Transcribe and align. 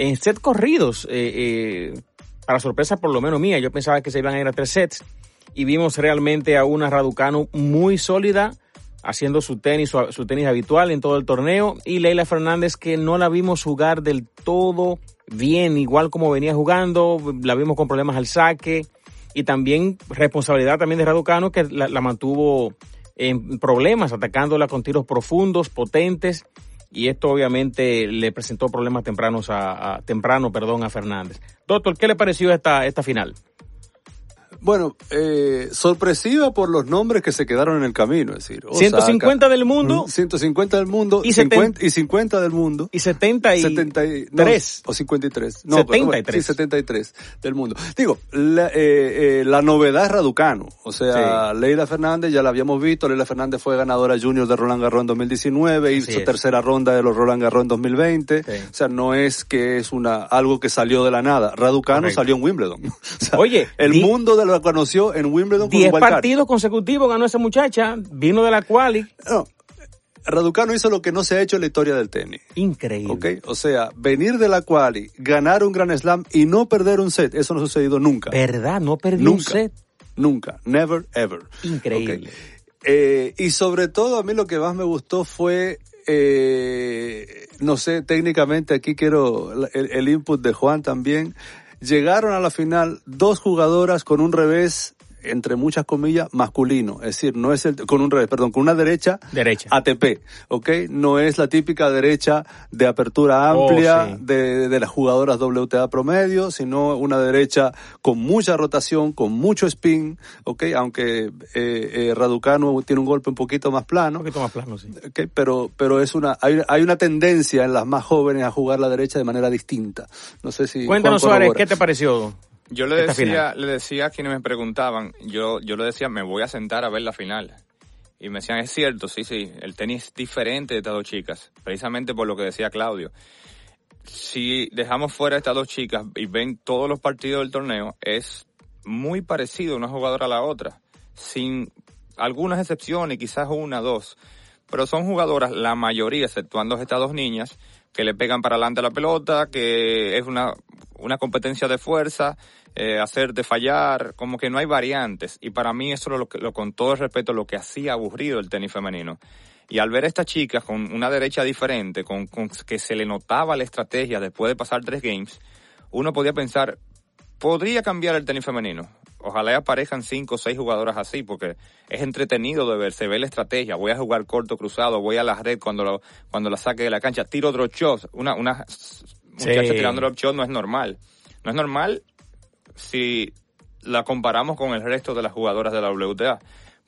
en 0.00 0.16
set 0.16 0.40
corridos, 0.40 1.06
eh, 1.10 1.92
eh, 1.92 2.00
para 2.46 2.58
sorpresa 2.58 2.96
por 2.96 3.12
lo 3.12 3.20
menos 3.20 3.38
mía, 3.38 3.58
yo 3.58 3.70
pensaba 3.70 4.00
que 4.00 4.10
se 4.10 4.20
iban 4.20 4.34
a 4.34 4.40
ir 4.40 4.46
a 4.46 4.52
tres 4.52 4.70
sets 4.70 5.04
y 5.54 5.64
vimos 5.64 5.98
realmente 5.98 6.56
a 6.56 6.64
una 6.64 6.88
Raducanu 6.88 7.50
muy 7.52 7.98
sólida 7.98 8.54
haciendo 9.02 9.42
su 9.42 9.58
tenis, 9.58 9.90
su, 9.90 10.26
tenis 10.26 10.46
habitual 10.46 10.90
en 10.90 11.02
todo 11.02 11.18
el 11.18 11.26
torneo 11.26 11.76
y 11.84 11.98
Leila 11.98 12.24
Fernández 12.24 12.76
que 12.76 12.96
no 12.96 13.18
la 13.18 13.28
vimos 13.28 13.62
jugar 13.62 14.02
del 14.02 14.26
todo 14.26 14.98
bien, 15.26 15.76
igual 15.76 16.08
como 16.08 16.30
venía 16.30 16.54
jugando, 16.54 17.18
la 17.42 17.54
vimos 17.54 17.76
con 17.76 17.86
problemas 17.86 18.16
al 18.16 18.26
saque 18.26 18.86
y 19.34 19.44
también 19.44 19.98
responsabilidad 20.08 20.78
también 20.78 20.98
de 20.98 21.04
Raducanu 21.04 21.50
que 21.50 21.64
la 21.64 22.00
mantuvo 22.00 22.72
en 23.16 23.58
problemas, 23.58 24.14
atacándola 24.14 24.66
con 24.66 24.82
tiros 24.82 25.04
profundos, 25.04 25.68
potentes 25.68 26.46
y 26.90 27.08
esto 27.08 27.30
obviamente 27.30 28.06
le 28.06 28.32
presentó 28.32 28.68
problemas 28.68 29.04
tempranos 29.04 29.48
a, 29.50 30.00
temprano, 30.04 30.50
perdón, 30.50 30.82
a 30.82 30.90
Fernández. 30.90 31.40
Doctor, 31.66 31.96
¿qué 31.96 32.08
le 32.08 32.16
pareció 32.16 32.52
esta, 32.52 32.86
esta 32.86 33.02
final? 33.02 33.34
Bueno, 34.62 34.96
eh, 35.10 35.68
sorpresiva 35.72 36.52
por 36.52 36.68
los 36.68 36.86
nombres 36.86 37.22
que 37.22 37.32
se 37.32 37.46
quedaron 37.46 37.78
en 37.78 37.84
el 37.84 37.92
camino, 37.92 38.32
es 38.32 38.46
decir, 38.46 38.66
Osaka, 38.66 39.00
150 39.00 39.48
del 39.48 39.64
mundo, 39.64 40.04
150 40.06 40.76
del 40.76 40.86
mundo 40.86 41.22
y 41.24 41.32
50, 41.32 41.84
y 41.84 41.90
50 41.90 42.40
del 42.40 42.50
mundo 42.50 42.88
y 42.92 42.98
70 42.98 43.56
y 43.56 43.62
73 43.62 44.82
no, 44.84 44.90
o 44.90 44.94
53, 44.94 45.64
no, 45.64 45.76
73. 45.78 46.24
Pero, 46.24 46.38
sí, 46.38 46.42
73 46.42 47.14
del 47.40 47.54
mundo. 47.54 47.76
Digo, 47.96 48.18
la, 48.32 48.68
eh, 48.68 49.40
eh, 49.40 49.42
la 49.46 49.62
novedad 49.62 50.04
es 50.04 50.12
Raducano, 50.12 50.68
o 50.84 50.92
sea, 50.92 51.52
sí. 51.52 51.58
Leila 51.60 51.86
Fernández 51.86 52.32
ya 52.32 52.42
la 52.42 52.50
habíamos 52.50 52.82
visto, 52.82 53.08
Leila 53.08 53.24
Fernández 53.24 53.62
fue 53.62 53.76
ganadora 53.76 54.18
junior 54.20 54.46
de 54.46 54.56
Roland 54.56 54.82
Garros 54.82 55.02
en 55.02 55.06
2019, 55.06 55.94
hizo 55.94 56.12
sí, 56.12 56.24
tercera 56.24 56.60
ronda 56.60 56.94
de 56.94 57.02
los 57.02 57.16
Roland 57.16 57.42
Garros 57.42 57.62
en 57.62 57.68
2020, 57.68 58.42
sí. 58.42 58.50
o 58.50 58.74
sea, 58.74 58.88
no 58.88 59.14
es 59.14 59.44
que 59.44 59.78
es 59.78 59.92
una 59.92 60.22
algo 60.22 60.60
que 60.60 60.68
salió 60.68 61.04
de 61.04 61.10
la 61.10 61.22
nada, 61.22 61.54
Raducano 61.56 62.02
Correcto. 62.02 62.20
salió 62.20 62.36
en 62.36 62.42
Wimbledon. 62.42 62.80
O 63.20 63.24
sea, 63.24 63.38
Oye, 63.38 63.68
el 63.76 64.00
mundo 64.00 64.36
de 64.36 64.46
lo 64.50 64.62
conoció 64.62 65.14
en 65.14 65.26
Wimbledon. 65.26 65.68
Diez 65.68 65.92
partidos 65.92 66.46
consecutivos 66.46 67.08
ganó 67.08 67.24
esa 67.24 67.38
muchacha, 67.38 67.96
vino 67.96 68.42
de 68.42 68.50
la 68.50 68.62
quali. 68.62 69.06
No, 69.28 69.46
Raducano 70.24 70.74
hizo 70.74 70.90
lo 70.90 71.02
que 71.02 71.12
no 71.12 71.24
se 71.24 71.36
ha 71.36 71.42
hecho 71.42 71.56
en 71.56 71.60
la 71.60 71.66
historia 71.66 71.94
del 71.94 72.10
tenis. 72.10 72.40
Increíble. 72.54 73.40
O 73.46 73.54
sea, 73.54 73.90
venir 73.96 74.38
de 74.38 74.48
la 74.48 74.62
quali, 74.62 75.10
ganar 75.16 75.64
un 75.64 75.72
Grand 75.72 75.96
Slam 75.96 76.24
y 76.32 76.46
no 76.46 76.68
perder 76.68 77.00
un 77.00 77.10
set, 77.10 77.34
eso 77.34 77.54
no 77.54 77.60
ha 77.60 77.64
sucedido 77.64 77.98
nunca. 77.98 78.30
¿Verdad? 78.30 78.80
No 78.80 78.96
perdió 78.96 79.24
nunca, 79.24 79.38
un 79.38 79.42
set. 79.44 79.72
Nunca. 80.16 80.60
Never, 80.64 81.06
ever. 81.14 81.40
Increíble. 81.62 82.16
Okay. 82.16 82.28
Eh, 82.84 83.34
y 83.38 83.50
sobre 83.50 83.88
todo 83.88 84.18
a 84.18 84.22
mí 84.22 84.34
lo 84.34 84.46
que 84.46 84.58
más 84.58 84.74
me 84.74 84.84
gustó 84.84 85.24
fue, 85.24 85.78
eh, 86.06 87.46
no 87.58 87.76
sé, 87.76 88.02
técnicamente 88.02 88.74
aquí 88.74 88.94
quiero 88.94 89.66
el, 89.74 89.90
el 89.90 90.08
input 90.08 90.40
de 90.40 90.52
Juan 90.52 90.82
también 90.82 91.34
llegaron 91.80 92.32
a 92.32 92.40
la 92.40 92.50
final 92.50 93.00
dos 93.06 93.40
jugadoras 93.40 94.04
con 94.04 94.20
un 94.20 94.32
revés 94.32 94.94
entre 95.22 95.56
muchas 95.56 95.84
comillas, 95.84 96.28
masculino. 96.32 96.94
Es 97.00 97.16
decir, 97.16 97.36
no 97.36 97.52
es 97.52 97.66
el, 97.66 97.76
con 97.86 98.00
un 98.00 98.10
revés, 98.10 98.28
perdón, 98.28 98.50
con 98.52 98.62
una 98.62 98.74
derecha, 98.74 99.18
derecha. 99.32 99.68
ATP, 99.72 100.20
¿ok? 100.48 100.68
No 100.88 101.18
es 101.18 101.38
la 101.38 101.48
típica 101.48 101.90
derecha 101.90 102.44
de 102.70 102.86
apertura 102.86 103.54
Oh, 103.54 103.68
amplia 103.68 104.06
sí. 104.16 104.16
de, 104.24 104.68
de 104.68 104.80
las 104.80 104.88
jugadoras 104.90 105.38
WTA 105.40 105.88
promedio, 105.88 106.50
sino 106.50 106.96
una 106.96 107.18
derecha 107.18 107.72
con 108.02 108.18
mucha 108.18 108.56
rotación, 108.56 109.12
con 109.12 109.32
mucho 109.32 109.66
spin, 109.66 110.18
¿ok? 110.44 110.64
Aunque 110.76 111.26
eh, 111.26 111.30
eh, 111.54 112.12
Raducanu 112.16 112.82
tiene 112.82 113.00
un 113.00 113.06
golpe 113.06 113.30
un 113.30 113.34
poquito 113.36 113.70
más 113.70 113.84
plano. 113.84 114.18
Un 114.18 114.24
poquito 114.24 114.40
más 114.40 114.50
plano, 114.52 114.78
sí. 114.78 114.88
Ok, 115.06 115.20
pero 115.32 115.70
pero 115.76 116.00
es 116.00 116.14
una 116.14 116.36
hay, 116.40 116.60
hay 116.68 116.82
una 116.82 116.96
tendencia 116.96 117.64
en 117.64 117.72
las 117.72 117.86
más 117.86 118.04
jóvenes 118.04 118.42
a 118.44 118.50
jugar 118.50 118.80
la 118.80 118.88
derecha 118.88 119.18
de 119.18 119.24
manera 119.24 119.50
distinta. 119.50 120.06
No 120.42 120.52
sé 120.52 120.66
si 120.66 120.86
Cuéntanos, 120.86 121.22
Suárez. 121.22 121.52
¿qué 121.56 121.66
te 121.66 121.76
pareció? 121.76 122.34
Yo 122.70 122.86
le 122.86 122.96
decía, 122.96 123.14
final? 123.14 123.60
le 123.60 123.66
decía 123.66 124.06
a 124.06 124.10
quienes 124.10 124.32
me 124.32 124.40
preguntaban, 124.40 125.12
yo, 125.20 125.60
yo 125.60 125.76
le 125.76 125.84
decía, 125.84 126.08
me 126.08 126.22
voy 126.22 126.42
a 126.42 126.48
sentar 126.48 126.84
a 126.84 126.88
ver 126.88 127.02
la 127.02 127.12
final. 127.12 127.56
Y 128.18 128.28
me 128.28 128.38
decían, 128.40 128.58
es 128.58 128.70
cierto, 128.70 129.08
sí, 129.08 129.24
sí, 129.24 129.50
el 129.60 129.74
tenis 129.74 130.04
es 130.04 130.14
diferente 130.14 130.74
de 130.74 130.78
estas 130.78 130.92
dos 130.92 131.04
chicas, 131.04 131.50
precisamente 131.64 132.14
por 132.14 132.26
lo 132.26 132.36
que 132.36 132.44
decía 132.44 132.70
Claudio. 132.70 133.10
Si 134.04 134.68
dejamos 134.72 135.12
fuera 135.12 135.36
a 135.36 135.38
estas 135.38 135.54
dos 135.54 135.68
chicas 135.68 136.04
y 136.14 136.26
ven 136.26 136.58
todos 136.58 136.88
los 136.88 137.00
partidos 137.00 137.42
del 137.42 137.50
torneo, 137.50 137.96
es 138.00 138.46
muy 138.84 139.22
parecido 139.22 139.76
una 139.76 139.88
jugadora 139.88 140.26
a 140.26 140.28
la 140.28 140.42
otra, 140.42 140.80
sin 141.14 141.72
algunas 142.16 142.60
excepciones, 142.60 143.18
quizás 143.18 143.48
una, 143.50 143.80
dos. 143.80 144.16
Pero 144.70 144.86
son 144.86 145.04
jugadoras, 145.04 145.50
la 145.50 145.74
mayoría, 145.74 146.26
exceptuando 146.26 146.76
estas 146.76 147.00
dos 147.00 147.12
niñas, 147.12 147.58
que 147.92 148.04
le 148.04 148.14
pegan 148.14 148.42
para 148.42 148.56
adelante 148.56 148.82
la 148.82 148.90
pelota, 148.90 149.48
que 149.50 150.16
es 150.16 150.26
una, 150.26 150.52
una 150.98 151.18
competencia 151.18 151.68
de 151.68 151.78
fuerza, 151.78 152.36
eh, 152.74 152.98
hacerte 152.98 153.42
fallar, 153.42 154.14
como 154.14 154.38
que 154.38 154.50
no 154.50 154.58
hay 154.58 154.66
variantes. 154.66 155.38
Y 155.40 155.50
para 155.50 155.72
mí 155.72 155.92
eso 155.92 156.12
es 156.12 156.18
lo 156.18 156.28
lo, 156.40 156.52
con 156.52 156.72
todo 156.72 156.92
el 156.92 156.98
respeto, 156.98 157.32
lo 157.32 157.46
que 157.46 157.56
hacía 157.56 157.92
aburrido 157.92 158.38
el 158.38 158.48
tenis 158.48 158.72
femenino. 158.72 159.18
Y 159.68 159.78
al 159.78 159.90
ver 159.90 160.04
a 160.04 160.08
estas 160.08 160.26
chicas 160.26 160.64
con 160.64 160.92
una 160.92 161.10
derecha 161.10 161.44
diferente, 161.44 162.04
con, 162.04 162.26
con 162.26 162.48
que 162.48 162.78
se 162.78 162.96
le 162.96 163.06
notaba 163.06 163.56
la 163.56 163.64
estrategia 163.64 164.18
después 164.18 164.50
de 164.50 164.56
pasar 164.56 164.84
tres 164.84 165.00
games, 165.02 165.40
uno 165.90 166.12
podía 166.12 166.32
pensar, 166.32 166.78
podría 167.38 167.82
cambiar 167.82 168.16
el 168.16 168.24
tenis 168.24 168.44
femenino. 168.44 168.88
Ojalá 169.22 169.56
aparezcan 169.56 170.02
cinco 170.02 170.36
o 170.36 170.38
seis 170.38 170.56
jugadoras 170.56 170.96
así, 170.96 171.22
porque 171.22 171.56
es 171.88 172.00
entretenido 172.02 172.70
de 172.70 172.78
ver, 172.78 172.92
se 172.92 173.06
ve 173.06 173.18
la 173.18 173.26
estrategia. 173.26 173.76
Voy 173.76 173.92
a 173.92 173.96
jugar 173.96 174.24
corto 174.26 174.56
cruzado, 174.56 175.00
voy 175.00 175.16
a 175.18 175.22
la 175.24 175.34
red 175.34 175.58
cuando 175.58 175.84
lo, 175.84 176.00
cuando 176.30 176.48
la 176.50 176.56
saque 176.56 176.82
de 176.84 176.90
la 176.90 177.00
cancha, 177.00 177.24
tiro 177.24 177.50
otro 177.50 177.66
shot. 177.66 178.08
Una, 178.12 178.34
una 178.34 178.64
muchacha 179.32 179.62
Sí. 179.64 179.70
tirando 179.70 180.00
drop 180.00 180.16
shot 180.16 180.34
no 180.34 180.42
es 180.42 180.48
normal. 180.48 180.98
No 181.44 181.50
es 181.50 181.56
normal 181.56 182.02
si 182.74 183.32
la 183.82 184.04
comparamos 184.04 184.56
con 184.56 184.72
el 184.72 184.82
resto 184.82 185.14
de 185.14 185.22
las 185.22 185.32
jugadoras 185.32 185.72
de 185.72 185.80
la 185.80 185.90
WTA. 185.90 186.38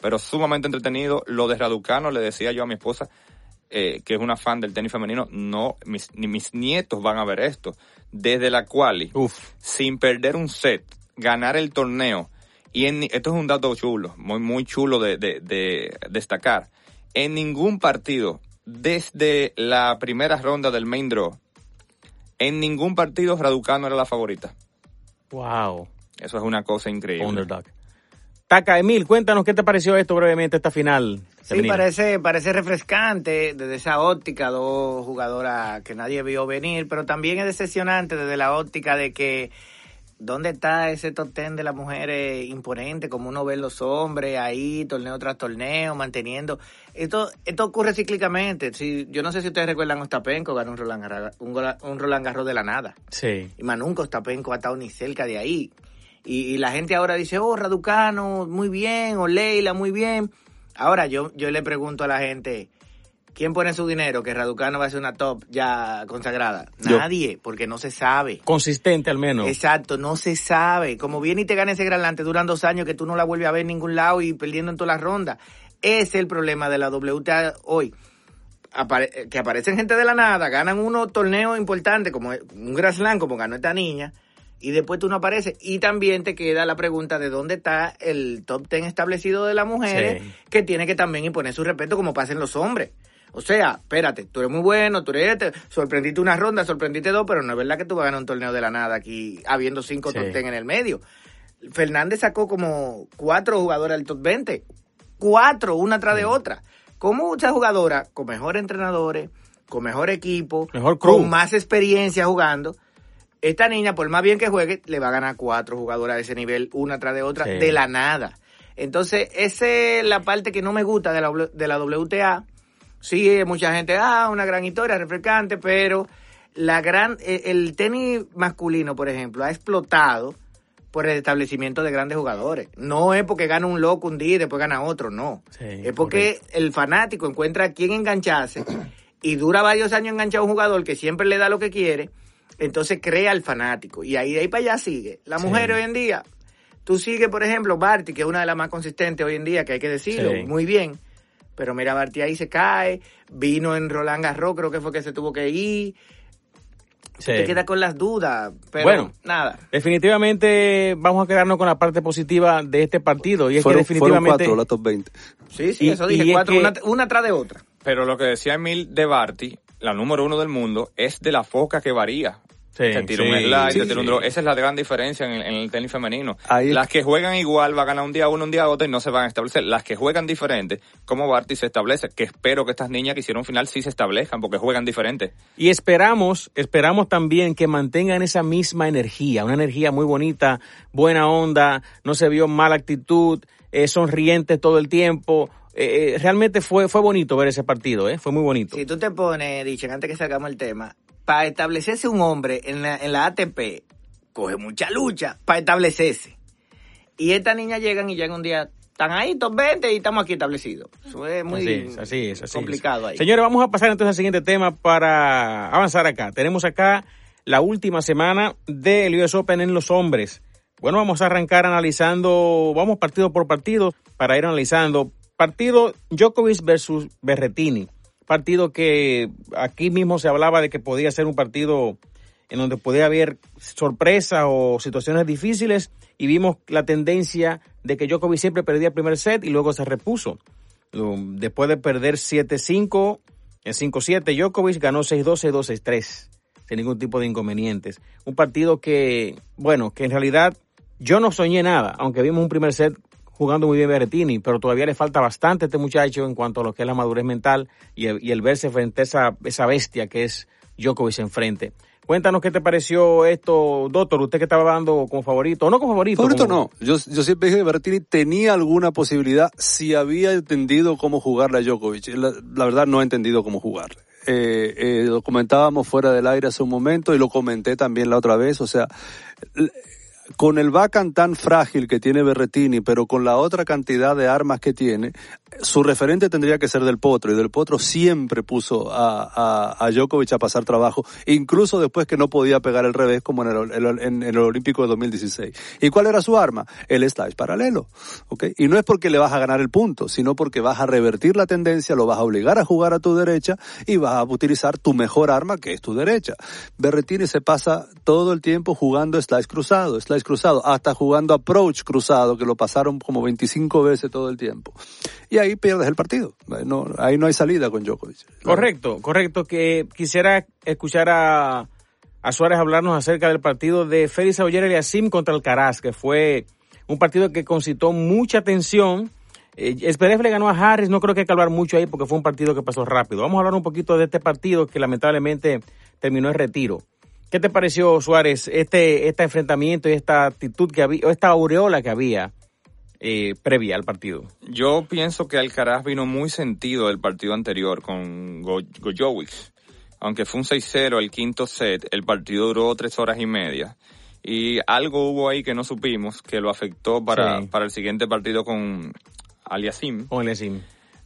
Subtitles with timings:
[0.00, 1.22] Pero sumamente entretenido.
[1.26, 3.08] Lo de Raducano, le decía yo a mi esposa,
[3.70, 7.24] eh, que es una fan del tenis femenino, no, mis, ni mis nietos van a
[7.24, 7.74] ver esto.
[8.10, 9.52] Desde la quali, Uf.
[9.58, 10.84] sin perder un set,
[11.16, 12.30] ganar el torneo.
[12.72, 16.68] Y en, esto es un dato chulo, muy, muy chulo de, de, de destacar.
[17.14, 21.36] En ningún partido, desde la primera ronda del main draw,
[22.38, 24.54] en ningún partido Raducano era la favorita.
[25.30, 25.86] Wow.
[26.18, 27.26] Eso es una cosa increíble.
[27.26, 27.64] Underdog.
[28.46, 31.20] Taca, Emil, cuéntanos qué te pareció esto brevemente, esta final.
[31.40, 31.74] Sí, femenina?
[31.74, 37.46] parece, parece refrescante desde esa óptica, dos jugadoras que nadie vio venir, pero también es
[37.46, 39.50] decepcionante desde la óptica de que
[40.22, 44.84] ¿dónde está ese top ten de las mujeres imponente, como uno ve los hombres ahí,
[44.84, 46.60] torneo tras torneo, manteniendo?
[46.94, 48.72] Esto esto ocurre cíclicamente.
[48.72, 51.50] Si, yo no sé si ustedes recuerdan a Ostapenko, ganó un Roland, Garros, un,
[51.82, 52.94] un Roland Garros de la nada.
[53.10, 53.50] Sí.
[53.58, 55.70] Y más nunca Ostapenko ha estado ni cerca de ahí.
[56.24, 60.30] Y, y la gente ahora dice, oh, Raducano, muy bien, o Leila, muy bien.
[60.74, 62.68] Ahora yo, yo le pregunto a la gente,
[63.34, 66.66] ¿quién pone su dinero que Raducano va a ser una top ya consagrada?
[66.78, 66.98] Yo.
[66.98, 68.38] Nadie, porque no se sabe.
[68.44, 69.48] Consistente al menos.
[69.48, 70.96] Exacto, no se sabe.
[70.96, 73.24] Como viene y te gana ese gran lante, duran dos años que tú no la
[73.24, 75.38] vuelves a ver en ningún lado y perdiendo en todas las rondas.
[75.82, 77.92] Ese es el problema de la WTA hoy.
[78.74, 83.18] Apare- que aparecen gente de la nada, ganan unos torneos importantes como un Grand Slam
[83.18, 84.14] como ganó esta niña
[84.60, 85.58] y después tú no apareces.
[85.60, 89.66] Y también te queda la pregunta de dónde está el top ten establecido de las
[89.66, 90.32] mujeres Sí.
[90.48, 92.92] que tiene que también imponer su respeto como pasen los hombres.
[93.32, 97.24] O sea, espérate, tú eres muy bueno, tú eres este, sorprendiste una ronda, sorprendiste dos,
[97.26, 99.42] pero no es verdad que tú vas a ganar un torneo de la nada aquí
[99.46, 100.18] habiendo cinco Sí.
[100.18, 101.00] top ten en el medio.
[101.72, 104.64] Fernández sacó como cuatro jugadoras del top 20.
[105.18, 106.62] Cuatro, una tras de otra.
[106.98, 109.30] Con muchas jugadoras, con mejores entrenadores,
[109.68, 112.76] con mejor equipo, Mejor con más experiencia jugando.
[113.40, 116.34] Esta niña, por más bien que juegue, le va a ganar cuatro jugadoras de ese
[116.34, 117.52] nivel, una tras de otra, Sí.
[117.52, 118.38] de la nada.
[118.76, 122.44] Entonces, esa es la parte que no me gusta de la, de la WTA.
[123.02, 126.06] Sí, mucha gente, ah, una gran historia, refrescante, pero
[126.54, 130.34] la gran, eh, el tenis masculino, por ejemplo, ha explotado
[130.92, 132.68] por el establecimiento de grandes jugadores.
[132.76, 135.42] No es porque gana un loco un día y después gana otro, no.
[135.50, 138.64] Sí, es porque el fanático encuentra a quién engancharse
[139.20, 142.10] y dura varios años enganchado a un jugador que siempre le da lo que quiere,
[142.58, 144.04] entonces crea el fanático.
[144.04, 145.20] Y ahí de ahí para allá sigue.
[145.24, 145.46] La Sí.
[145.46, 146.22] mujer hoy en día,
[146.84, 149.64] tú sigues, por ejemplo, Barty, que es una de las más consistentes hoy en día,
[149.64, 150.42] que hay que decirlo, Sí.
[150.46, 150.98] muy bien.
[151.62, 153.00] Pero mira, Barty ahí se cae,
[153.30, 155.94] vino en Roland Garros, creo que fue que se tuvo que ir.
[157.20, 157.26] Sí.
[157.30, 159.12] Te queda con las dudas, pero Bueno.
[159.22, 159.60] nada.
[159.70, 163.94] Definitivamente vamos a quedarnos con la parte positiva de este partido y es fueron, que
[163.94, 165.12] definitivamente fueron cuatro la top 20.
[165.50, 167.60] Sí, sí, Y- eso dije, es cuatro, que- una, una tras de otra.
[167.84, 171.44] Pero lo que decía Emil de Barty, la número uno del mundo, es de la
[171.44, 172.40] foca que varía.
[172.72, 174.20] Sí, te tira sí, un slide, sí, te tira un draw.
[174.20, 176.38] Esa es la gran diferencia en el, en el tenis femenino.
[176.48, 178.90] Ahí Las que juegan igual va a ganar un día uno, un día otro y
[178.90, 179.62] no se van a establecer.
[179.64, 183.44] Las que juegan diferente, como Barty se establece, que espero que estas niñas que hicieron
[183.44, 185.34] final sí se establezcan porque juegan diferente.
[185.56, 190.58] Y esperamos, esperamos también que mantengan esa misma energía, una energía muy bonita,
[190.92, 195.50] buena onda, no se vio mala actitud, eh, sonrientes todo el tiempo.
[195.74, 198.18] Eh, eh, realmente fue, fue bonito ver ese partido, ¿eh?
[198.18, 198.76] fue muy bonito.
[198.76, 202.82] Si tú te pones, Dichen, antes que salgamos el tema, para establecerse un hombre en
[202.82, 203.84] la, en la ATP,
[204.32, 206.36] coge mucha lucha para establecerse.
[207.16, 210.34] Y estas niñas llegan y llegan un día, están ahí, top 20 y estamos aquí
[210.34, 210.90] establecidos.
[211.06, 211.60] Eso es muy
[211.98, 213.16] así es, así complicado ahí.
[213.16, 216.32] Señores, vamos a pasar entonces al siguiente tema para avanzar acá.
[216.32, 217.04] Tenemos acá
[217.44, 220.42] la última semana del US Open en los hombres.
[220.80, 225.12] Bueno, vamos a arrancar analizando, vamos partido por partido para ir analizando.
[225.36, 227.88] Partido Djokovic versus Berretini.
[228.26, 231.98] Partido que aquí mismo se hablaba de que podía ser un partido
[232.48, 238.38] en donde podía haber sorpresa o situaciones difíciles y vimos la tendencia de que Djokovic
[238.38, 240.38] siempre perdía el primer set y luego se repuso.
[240.92, 243.20] Después de perder 7-5,
[243.64, 246.28] en 5-7, Djokovic ganó 6-2, 6-2, 6-3,
[246.68, 248.00] sin ningún tipo de inconvenientes.
[248.26, 250.56] Un partido que, bueno, que en realidad
[250.98, 252.94] yo no soñé nada, aunque vimos un primer set
[253.32, 256.64] jugando muy bien Berrettini, pero todavía le falta bastante a este muchacho en cuanto a
[256.64, 260.24] lo que es la madurez mental y el, verse frente a esa, esa bestia que
[260.24, 260.48] es
[260.78, 261.72] Djokovic enfrente.
[262.04, 265.92] Cuéntanos qué te pareció esto, doctor, usted que estaba dando como favorito, o no como
[265.92, 266.20] favorito.
[266.20, 271.20] Favorito no, yo, yo siempre dije que Berrettini tenía alguna posibilidad si había entendido cómo
[271.20, 272.08] jugarle a Djokovic.
[272.08, 274.02] La, verdad no ha entendido cómo jugarle.
[274.26, 278.18] Eh, eh, lo comentábamos fuera del aire hace un momento y lo comenté también la
[278.18, 278.88] otra vez, o sea,
[280.36, 284.60] con el backhand tan frágil que tiene Berretini, pero con la otra cantidad de armas
[284.60, 285.12] que tiene,
[285.60, 289.90] su referente tendría que ser Del Potro, y Del Potro siempre puso a, a, a
[289.90, 293.98] Djokovic a pasar trabajo, incluso después que no podía pegar el revés como en el,
[294.00, 295.54] en, el Olímpico de 2016.
[295.80, 296.66] ¿Y cuál era su arma?
[296.88, 297.88] El slice paralelo.
[298.28, 298.54] ¿okay?
[298.56, 301.36] Y no es porque le vas a ganar el punto, sino porque vas a revertir
[301.36, 304.78] la tendencia, lo vas a obligar a jugar a tu derecha y vas a utilizar
[304.78, 306.34] tu mejor arma, que es tu derecha.
[306.78, 312.44] Berretini se pasa todo el tiempo jugando slice cruzado, cruzado, hasta jugando approach cruzado, que
[312.44, 314.72] lo pasaron como 25 veces todo el tiempo.
[315.30, 316.34] Y ahí pierdes el partido.
[316.98, 318.42] Ahí no hay salida con Djokovic.
[318.42, 319.44] Correcto, correcto.
[319.44, 321.68] Que quisiera escuchar a,
[322.22, 326.46] a Suárez hablarnos acerca del partido de Félix Auger Aliasim contra Alcaraz, que fue
[326.86, 329.10] un partido que concitó mucha tensión.
[329.56, 332.16] Eh, le ganó a Harris, no creo que hay que hablar mucho ahí porque fue
[332.16, 333.22] un partido que pasó rápido.
[333.22, 335.60] Vamos a hablar un poquito de este partido que lamentablemente
[335.98, 336.78] terminó en retiro.
[337.32, 341.80] ¿Qué te pareció, Suárez, este, este enfrentamiento y esta actitud que había, o esta aureola
[341.80, 342.34] que había
[343.00, 344.24] eh, previa al partido?
[344.42, 349.30] Yo pienso que Alcaraz vino muy sentido del partido anterior con Gojovic.
[349.98, 353.78] Aunque fue un 6-0 el quinto set, el partido duró tres horas y media.
[354.22, 358.44] Y algo hubo ahí que no supimos que lo afectó para, para el siguiente partido
[358.44, 358.92] con
[359.46, 360.06] Aliasim.
[360.06, 360.60] Con Aliasim.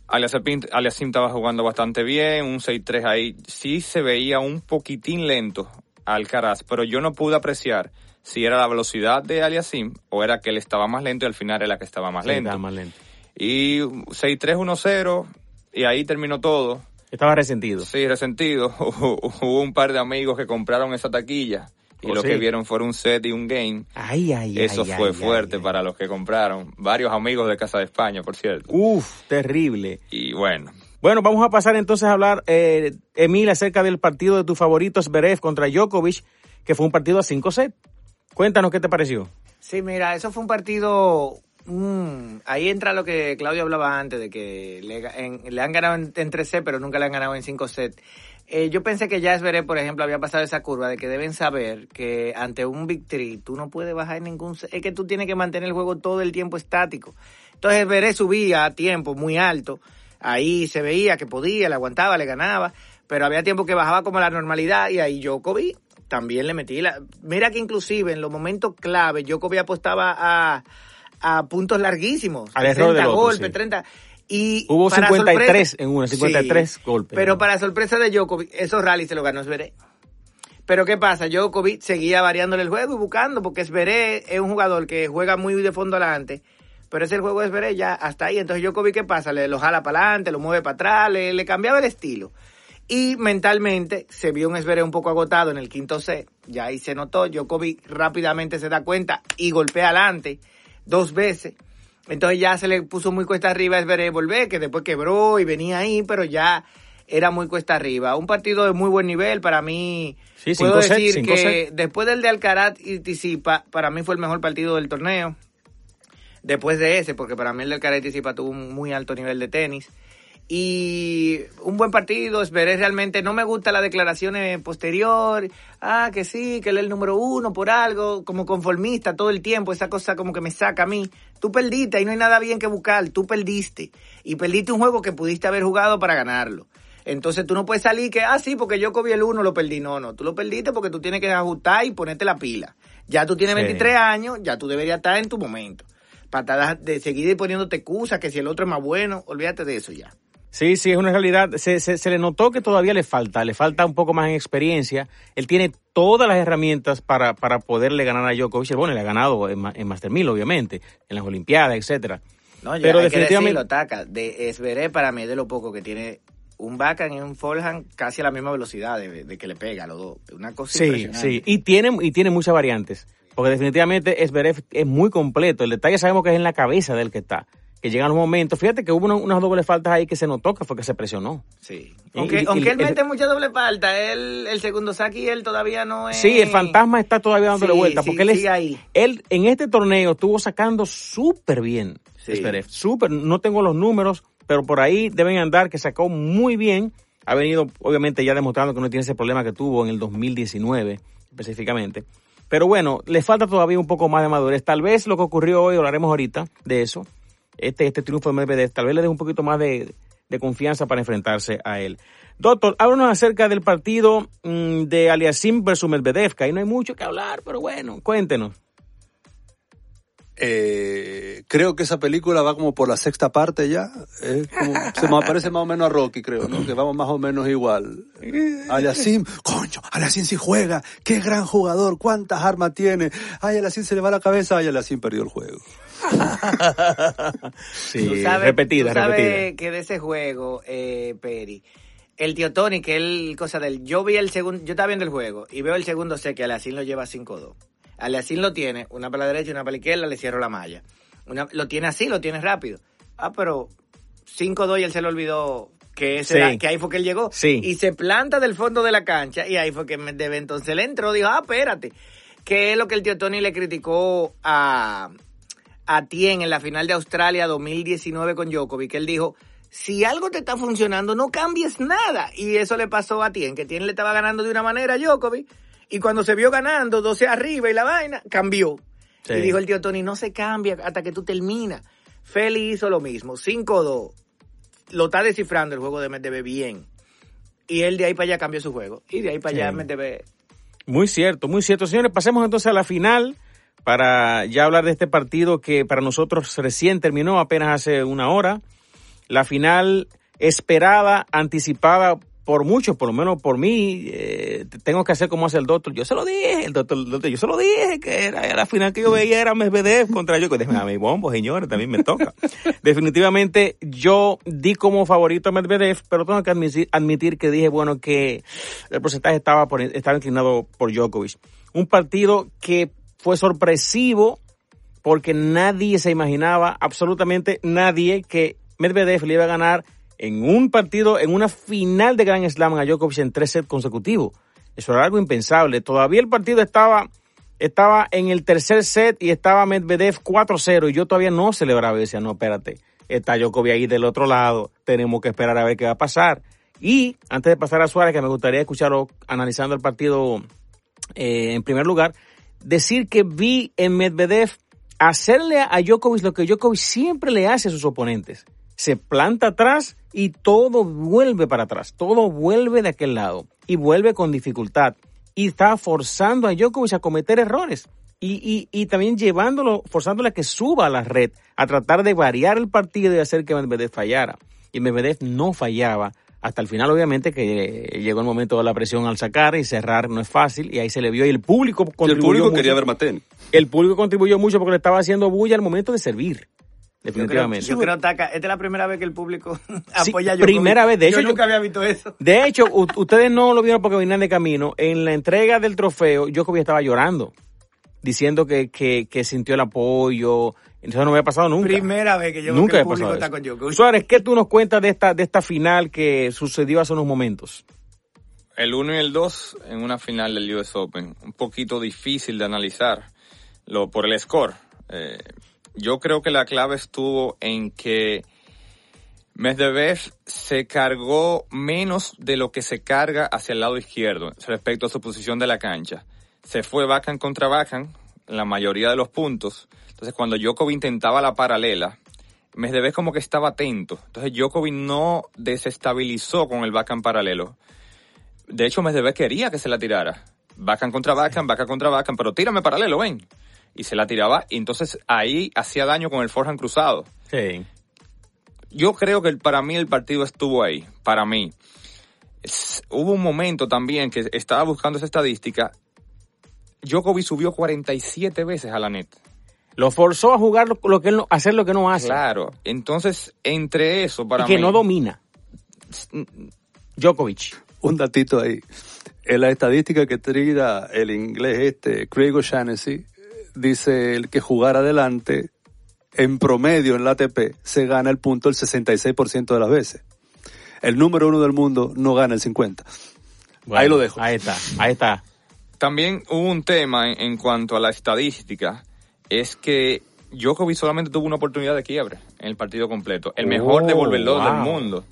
[0.09, 3.37] Aliasim estaba jugando bastante bien, un 6-3 ahí.
[3.47, 5.71] Sí se veía un poquitín lento
[6.07, 7.91] Alcaraz, pero yo no pude apreciar
[8.23, 11.35] si era la velocidad de Aliasim o era que él estaba más lento y al
[11.35, 12.59] final era que estaba más lento.
[12.59, 12.97] más lento.
[13.37, 15.27] Y 6-3-1-0
[15.73, 16.81] y ahí terminó todo.
[17.11, 17.85] Estaba resentido.
[17.85, 18.75] Sí, resentido.
[18.79, 21.69] Hubo un par de amigos que compraron esa taquilla
[22.03, 23.85] y oh, lo que vieron fue un set y un game.
[23.95, 26.75] Ay, ay, Eso ay, fue fuerte para los que compraron.
[26.77, 28.67] Varios amigos de Casa de España, por cierto.
[28.73, 30.01] Uf, terrible.
[30.11, 30.73] Y bueno.
[31.07, 35.01] Bueno, vamos a pasar entonces a hablar, eh, Emil, acerca del partido de tu favorito,
[35.01, 36.25] Zverev contra Djokovic,
[36.65, 37.77] que fue un partido a 5 sets.
[38.35, 39.29] Cuéntanos qué te pareció.
[39.61, 44.31] Sí, mira, eso fue un partido mm, ahí entra lo que Claudio hablaba antes, de
[44.31, 48.03] que le, han ganado en, 3 sets, pero nunca le han ganado en 5 sets.
[48.49, 51.35] Eh, yo pensé que ya Esveré, por ejemplo, había pasado esa curva de que deben
[51.35, 54.75] saber que ante un victory tú no puedes bajar ningún set.
[54.75, 57.15] Es que tú tienes que mantener el juego todo el tiempo estático.
[57.55, 59.79] Entonces Esveré subía a tiempo muy alto.
[60.21, 62.73] Ahí se veía que podía, le aguantaba, le ganaba.
[63.07, 67.01] Pero había tiempo que bajaba como la normalidad y ahí Djokovic también le metí la...
[67.23, 70.65] Mira que inclusive en los momentos clave Djokovic apostaba a,
[71.21, 72.51] a puntos larguísimos.
[72.55, 73.85] Al error 30 golpes, 30...
[74.29, 77.17] Y Hubo 53 en una, 53 golpes.
[77.17, 79.73] Pero para sorpresa de Djokovic, esos rallies se los ganó Zverev.
[80.65, 81.29] Pero ¿qué pasa?
[81.29, 85.55] Djokovic seguía variándole el juego y buscando, porque Zverev es un jugador que juega muy
[85.55, 86.43] de fondo adelante,
[86.89, 88.39] pero es el juego de Zverev ya hasta ahí.
[88.39, 89.33] Entonces Djokovic, ¿qué pasa?
[89.33, 92.33] Le lo jala para adelante, lo mueve para atrás, le, le cambiaba el estilo.
[92.89, 96.29] Y mentalmente se vio un Esveré un poco agotado en el quinto set.
[96.47, 97.29] Ya ahí se notó.
[97.29, 100.39] Djokovic rápidamente se da cuenta y golpea adelante
[100.85, 101.55] dos veces.
[102.09, 105.45] Entonces ya se le puso muy cuesta arriba a Esveré volver, que después quebró y
[105.45, 106.65] venía ahí, pero ya
[107.09, 108.15] era muy cuesta arriba.
[108.15, 110.17] Un partido de muy buen nivel para mí.
[110.37, 114.41] Sí, puedo decir que después del de Alcaraz y Tisipa, para mí fue el mejor
[114.41, 115.35] partido del torneo.
[116.47, 119.17] Después de ese, porque para mí el de Alcaraz y Tisipa tuvo un muy alto
[119.17, 119.91] nivel de tenis
[120.47, 125.49] y un buen partido, veré realmente, no me gusta la declaración posterior,
[125.81, 129.43] ah, que sí, que él es el número uno por algo, como conformista todo el
[129.43, 131.11] tiempo, esa cosa como que me saca a mí.
[131.41, 133.91] Tú perdiste, ahí no hay nada bien que buscar, tú perdiste.
[134.23, 136.69] Y perdiste un juego que pudiste haber jugado para ganarlo.
[137.05, 139.81] Entonces tú no puedes salir que, ah, sí, porque yo cobí el uno, lo perdí.
[139.81, 142.77] No, no, tú lo perdiste porque tú tienes que ajustar y ponerte la pila.
[143.09, 145.85] Ya tú tienes 23 años, ya tú deberías estar en tu momento.
[146.37, 149.91] Patadas de seguir poniéndote excusas, que si el otro es más bueno, olvídate de eso
[149.91, 150.15] ya.
[150.51, 151.49] Sí, sí, es una realidad.
[151.57, 155.09] Se, se, le notó que todavía le falta, le falta un poco más en experiencia.
[155.35, 158.75] Él tiene todas las herramientas para, para poderle ganar a Djokovic.
[158.75, 162.21] Bueno, le ha ganado en, en Master 1000, obviamente, en las Olimpiadas, etcétera.
[162.63, 163.59] No, ya Pero hay definitivamente...
[163.59, 166.21] que Taca, de Esveré para mí de lo poco que tiene
[166.59, 169.87] un backhand y un forehand casi a la misma velocidad de, que le pega a
[169.87, 170.19] los dos.
[170.33, 173.07] Una cosa Sí, sí, y tiene, y tiene muchas variantes.
[173.37, 175.63] Porque definitivamente Esverev es muy completo.
[175.63, 177.47] El detalle sabemos que es en la cabeza del que está
[177.81, 178.59] que llegan los momentos.
[178.59, 181.45] Fíjate que hubo unas dobles faltas ahí que se notó que fue que se presionó.
[181.61, 181.95] Sí.
[182.15, 186.09] Aunque, aunque él mete mucha doble falta, él, el segundo saque y él todavía no
[186.09, 186.17] es.
[186.17, 188.03] Sí, el fantasma está todavía dándole vuelta.
[188.03, 188.81] porque él, es, ahí.
[188.95, 191.99] él en este torneo estuvo sacando súper bien.
[192.17, 192.43] Sí.
[192.67, 193.11] Súper.
[193.11, 196.93] No tengo los números, pero por ahí deben andar que sacó muy bien.
[197.25, 201.01] Ha venido, obviamente, ya demostrando que no tiene ese problema que tuvo en el 2019,
[201.31, 202.05] específicamente.
[202.49, 204.63] Pero bueno, le falta todavía un poco más de madurez.
[204.65, 207.07] Tal vez lo que ocurrió hoy, hablaremos ahorita de eso,
[207.59, 209.95] este, este triunfo de Medvedev, tal vez le dé un poquito más de,
[210.41, 211.99] confianza para enfrentarse a él.
[212.39, 216.95] Doctor, háblanos acerca del partido mm, de Aliasim versus Medvedev, que ahí no hay mucho
[216.95, 218.53] que hablar, pero bueno, cuéntenos.
[220.39, 223.91] Eh, creo que esa película va como por la sexta parte ya.
[224.21, 226.67] se me parece más o menos a Rocky, creo, ¿no?
[226.67, 228.05] Que vamos más o menos igual.
[228.69, 233.11] Aliasim, coño, Aliasim sí juega, qué gran jugador, cuántas armas tiene.
[233.41, 235.59] Ay, Aliasim se le va la cabeza, ay, Aliasim perdió el juego.
[237.73, 239.57] sí, repetida, repetida.
[239.57, 241.65] que de ese juego, eh, Peri,
[242.19, 245.11] el tío Tony, que él, cosa del, yo vi el segundo, yo estaba viendo el
[245.11, 247.55] juego y veo el segundo sé que Aliasim lo lleva 5-2.
[247.99, 250.49] Aliasim lo tiene, una para la derecha y una para la izquierda, le cierro la
[250.49, 250.83] malla.
[251.27, 252.79] Una, lo tiene así, lo tiene rápido.
[253.17, 253.69] Ah, pero
[254.39, 257.31] 5-2 y él se le olvidó que, ese que ahí fue que él llegó.
[257.33, 257.61] Sí.
[257.65, 260.85] Y se planta del fondo de la cancha y ahí fue que debe entonces le
[260.85, 261.93] entró, dijo, ah, espérate.
[262.45, 265.11] Que es lo que el tío Tony le criticó a,
[265.87, 269.35] a Tien en la final de Australia 2019 con Djokovic, que él dijo,
[269.71, 272.31] si algo te está funcionando, no cambies nada.
[272.37, 274.99] Y eso le pasó a Tien, que Tien le estaba ganando de una manera a
[274.99, 275.49] Djokovic,
[275.89, 278.77] y cuando se vio ganando 12 arriba y la vaina, cambió.
[279.29, 281.83] Y dijo el tío Tony, no se cambia hasta que tú terminas.
[282.23, 284.13] Feli hizo lo mismo, 5-2.
[284.91, 286.87] Lo está descifrando el juego de Medvedev bien.
[287.69, 289.03] Y él de ahí para allá cambió su juego.
[289.09, 290.25] Y de ahí para allá Medvedev...
[290.87, 291.87] Muy cierto, muy cierto.
[291.87, 293.37] Señores, pasemos entonces a la final
[293.83, 298.61] para ya hablar de este partido que para nosotros recién terminó apenas hace una hora.
[299.29, 305.29] La final esperada, anticipada por muchos, por lo menos por mí, eh, tengo que hacer
[305.29, 305.93] como hace el doctor.
[305.93, 306.97] Yo se lo dije, el doctor,
[307.29, 310.49] yo se lo dije, que era, la final que yo veía era Medvedev contra yo.
[310.49, 312.35] Déjame a mi bombo, señores, también me toca.
[312.85, 317.99] Definitivamente yo di como favorito a Medvedev, pero tengo que admitir, admitir que dije, bueno,
[317.99, 318.45] que
[318.91, 321.39] el porcentaje estaba, por, estaba inclinado por Djokovic.
[321.73, 324.39] Un partido que fue sorpresivo
[325.03, 329.85] porque nadie se imaginaba, absolutamente nadie, que Medvedev le iba a ganar
[330.19, 334.33] en un partido, en una final de Grand Slam a Djokovic en tres sets consecutivos.
[334.77, 335.81] Eso era algo impensable.
[335.81, 337.11] Todavía el partido estaba,
[337.59, 342.01] estaba en el tercer set y estaba Medvedev 4-0 y yo todavía no celebraba y
[342.01, 345.87] decía, no, espérate, está Djokovic ahí del otro lado, tenemos que esperar a ver qué
[345.87, 346.43] va a pasar.
[346.81, 350.43] Y antes de pasar a Suárez, que me gustaría escucharlo analizando el partido
[351.15, 352.13] eh, en primer lugar,
[352.63, 354.51] decir que vi en Medvedev
[354.99, 358.45] hacerle a Djokovic lo que Djokovic siempre le hace a sus oponentes.
[358.77, 364.15] Se planta atrás y todo vuelve para atrás, todo vuelve de aquel lado y vuelve
[364.15, 364.95] con dificultad.
[365.35, 370.43] Y está forzando a Djokovic a cometer errores y, y, también llevándolo, forzándole a que
[370.43, 374.39] suba a la red, a tratar de variar el partido y hacer que Medvedev fallara.
[374.73, 379.07] Y Medvedev no fallaba hasta el final, obviamente, que llegó el momento de la presión
[379.07, 381.85] al sacar y cerrar no es fácil, y ahí se le vio y el público
[381.85, 382.15] contribuyó.
[382.15, 383.23] el público quería ver Matén.
[383.53, 386.49] El público contribuyó mucho porque le estaba haciendo bulla al momento de servir.
[387.07, 387.67] Definitivamente.
[387.67, 389.59] Yo creo, Taca, esta es la primera vez que el público
[389.95, 391.21] apoya a Primera vez, de hecho.
[391.21, 392.17] Yo nunca había visto eso.
[392.19, 394.75] De hecho, ustedes no lo vieron porque venían de camino.
[394.77, 397.33] En la entrega del trofeo, Djokovic estaba llorando,
[398.03, 401.69] diciendo que, que, que sintió el apoyo, eso no había pasado nunca.
[401.69, 403.75] Primera vez que yo nunca que el está con Djokovic.
[403.75, 407.65] Suárez, ¿qué tú nos cuentas de esta, de esta final que sucedió hace unos momentos?
[408.57, 411.15] El 1 y el 2 en una final del US Open.
[411.23, 413.05] Un poquito difícil de analizar
[413.67, 414.55] lo, por el score.
[414.89, 415.19] Eh,
[415.77, 418.25] yo creo que la clave estuvo en que
[419.35, 424.89] Medvedev se cargó menos de lo que se carga hacia el lado izquierdo respecto a
[424.89, 426.05] su posición de la cancha.
[426.43, 427.95] Se fue backhand contra backhand
[428.27, 431.99] la mayoría de los puntos entonces, cuando Djokovic intentaba la paralela,
[432.55, 433.99] Medvedev como que estaba atento.
[434.09, 437.57] Entonces, Djokovic no desestabilizó con el backhand paralelo.
[438.47, 440.23] De hecho, Medvedev quería que se la tirara.
[440.57, 443.27] Backhand contra backhand, backhand contra backhand, pero tírame paralelo, ven.
[443.77, 447.05] Y se la tiraba y entonces ahí hacía daño con el forehand cruzado.
[447.31, 447.65] Sí.
[448.71, 451.53] Yo creo que para mí el partido estuvo ahí, para mí.
[452.91, 455.73] hubo un momento también que estaba buscando esa estadística.
[456.83, 459.09] Djokovic subió 47 veces a la net.
[459.77, 462.07] Lo forzó a jugar lo, que él no, hacer lo que no hace.
[462.07, 462.51] Claro.
[462.65, 465.21] Entonces, entre eso, para y que no domina.
[466.97, 467.63] Djokovic.
[467.83, 468.61] Un datito ahí.
[469.25, 473.05] En la estadística que tira el inglés este, Craig O'Shaughnessy,
[473.57, 475.51] dice el que jugar adelante,
[476.15, 480.05] en promedio en la ATP, se gana el punto el 66% de las veces.
[480.83, 482.83] El número uno del mundo no gana el 50%.
[483.73, 484.21] ahí lo dejo.
[484.21, 485.25] Ahí está, ahí está.
[485.79, 488.83] También hubo un tema en, cuanto a la estadística,
[489.29, 493.33] es que Djokovic solamente tuvo una oportunidad de quiebre en el partido completo.
[493.37, 495.05] El mejor oh, devolvedor del mundo.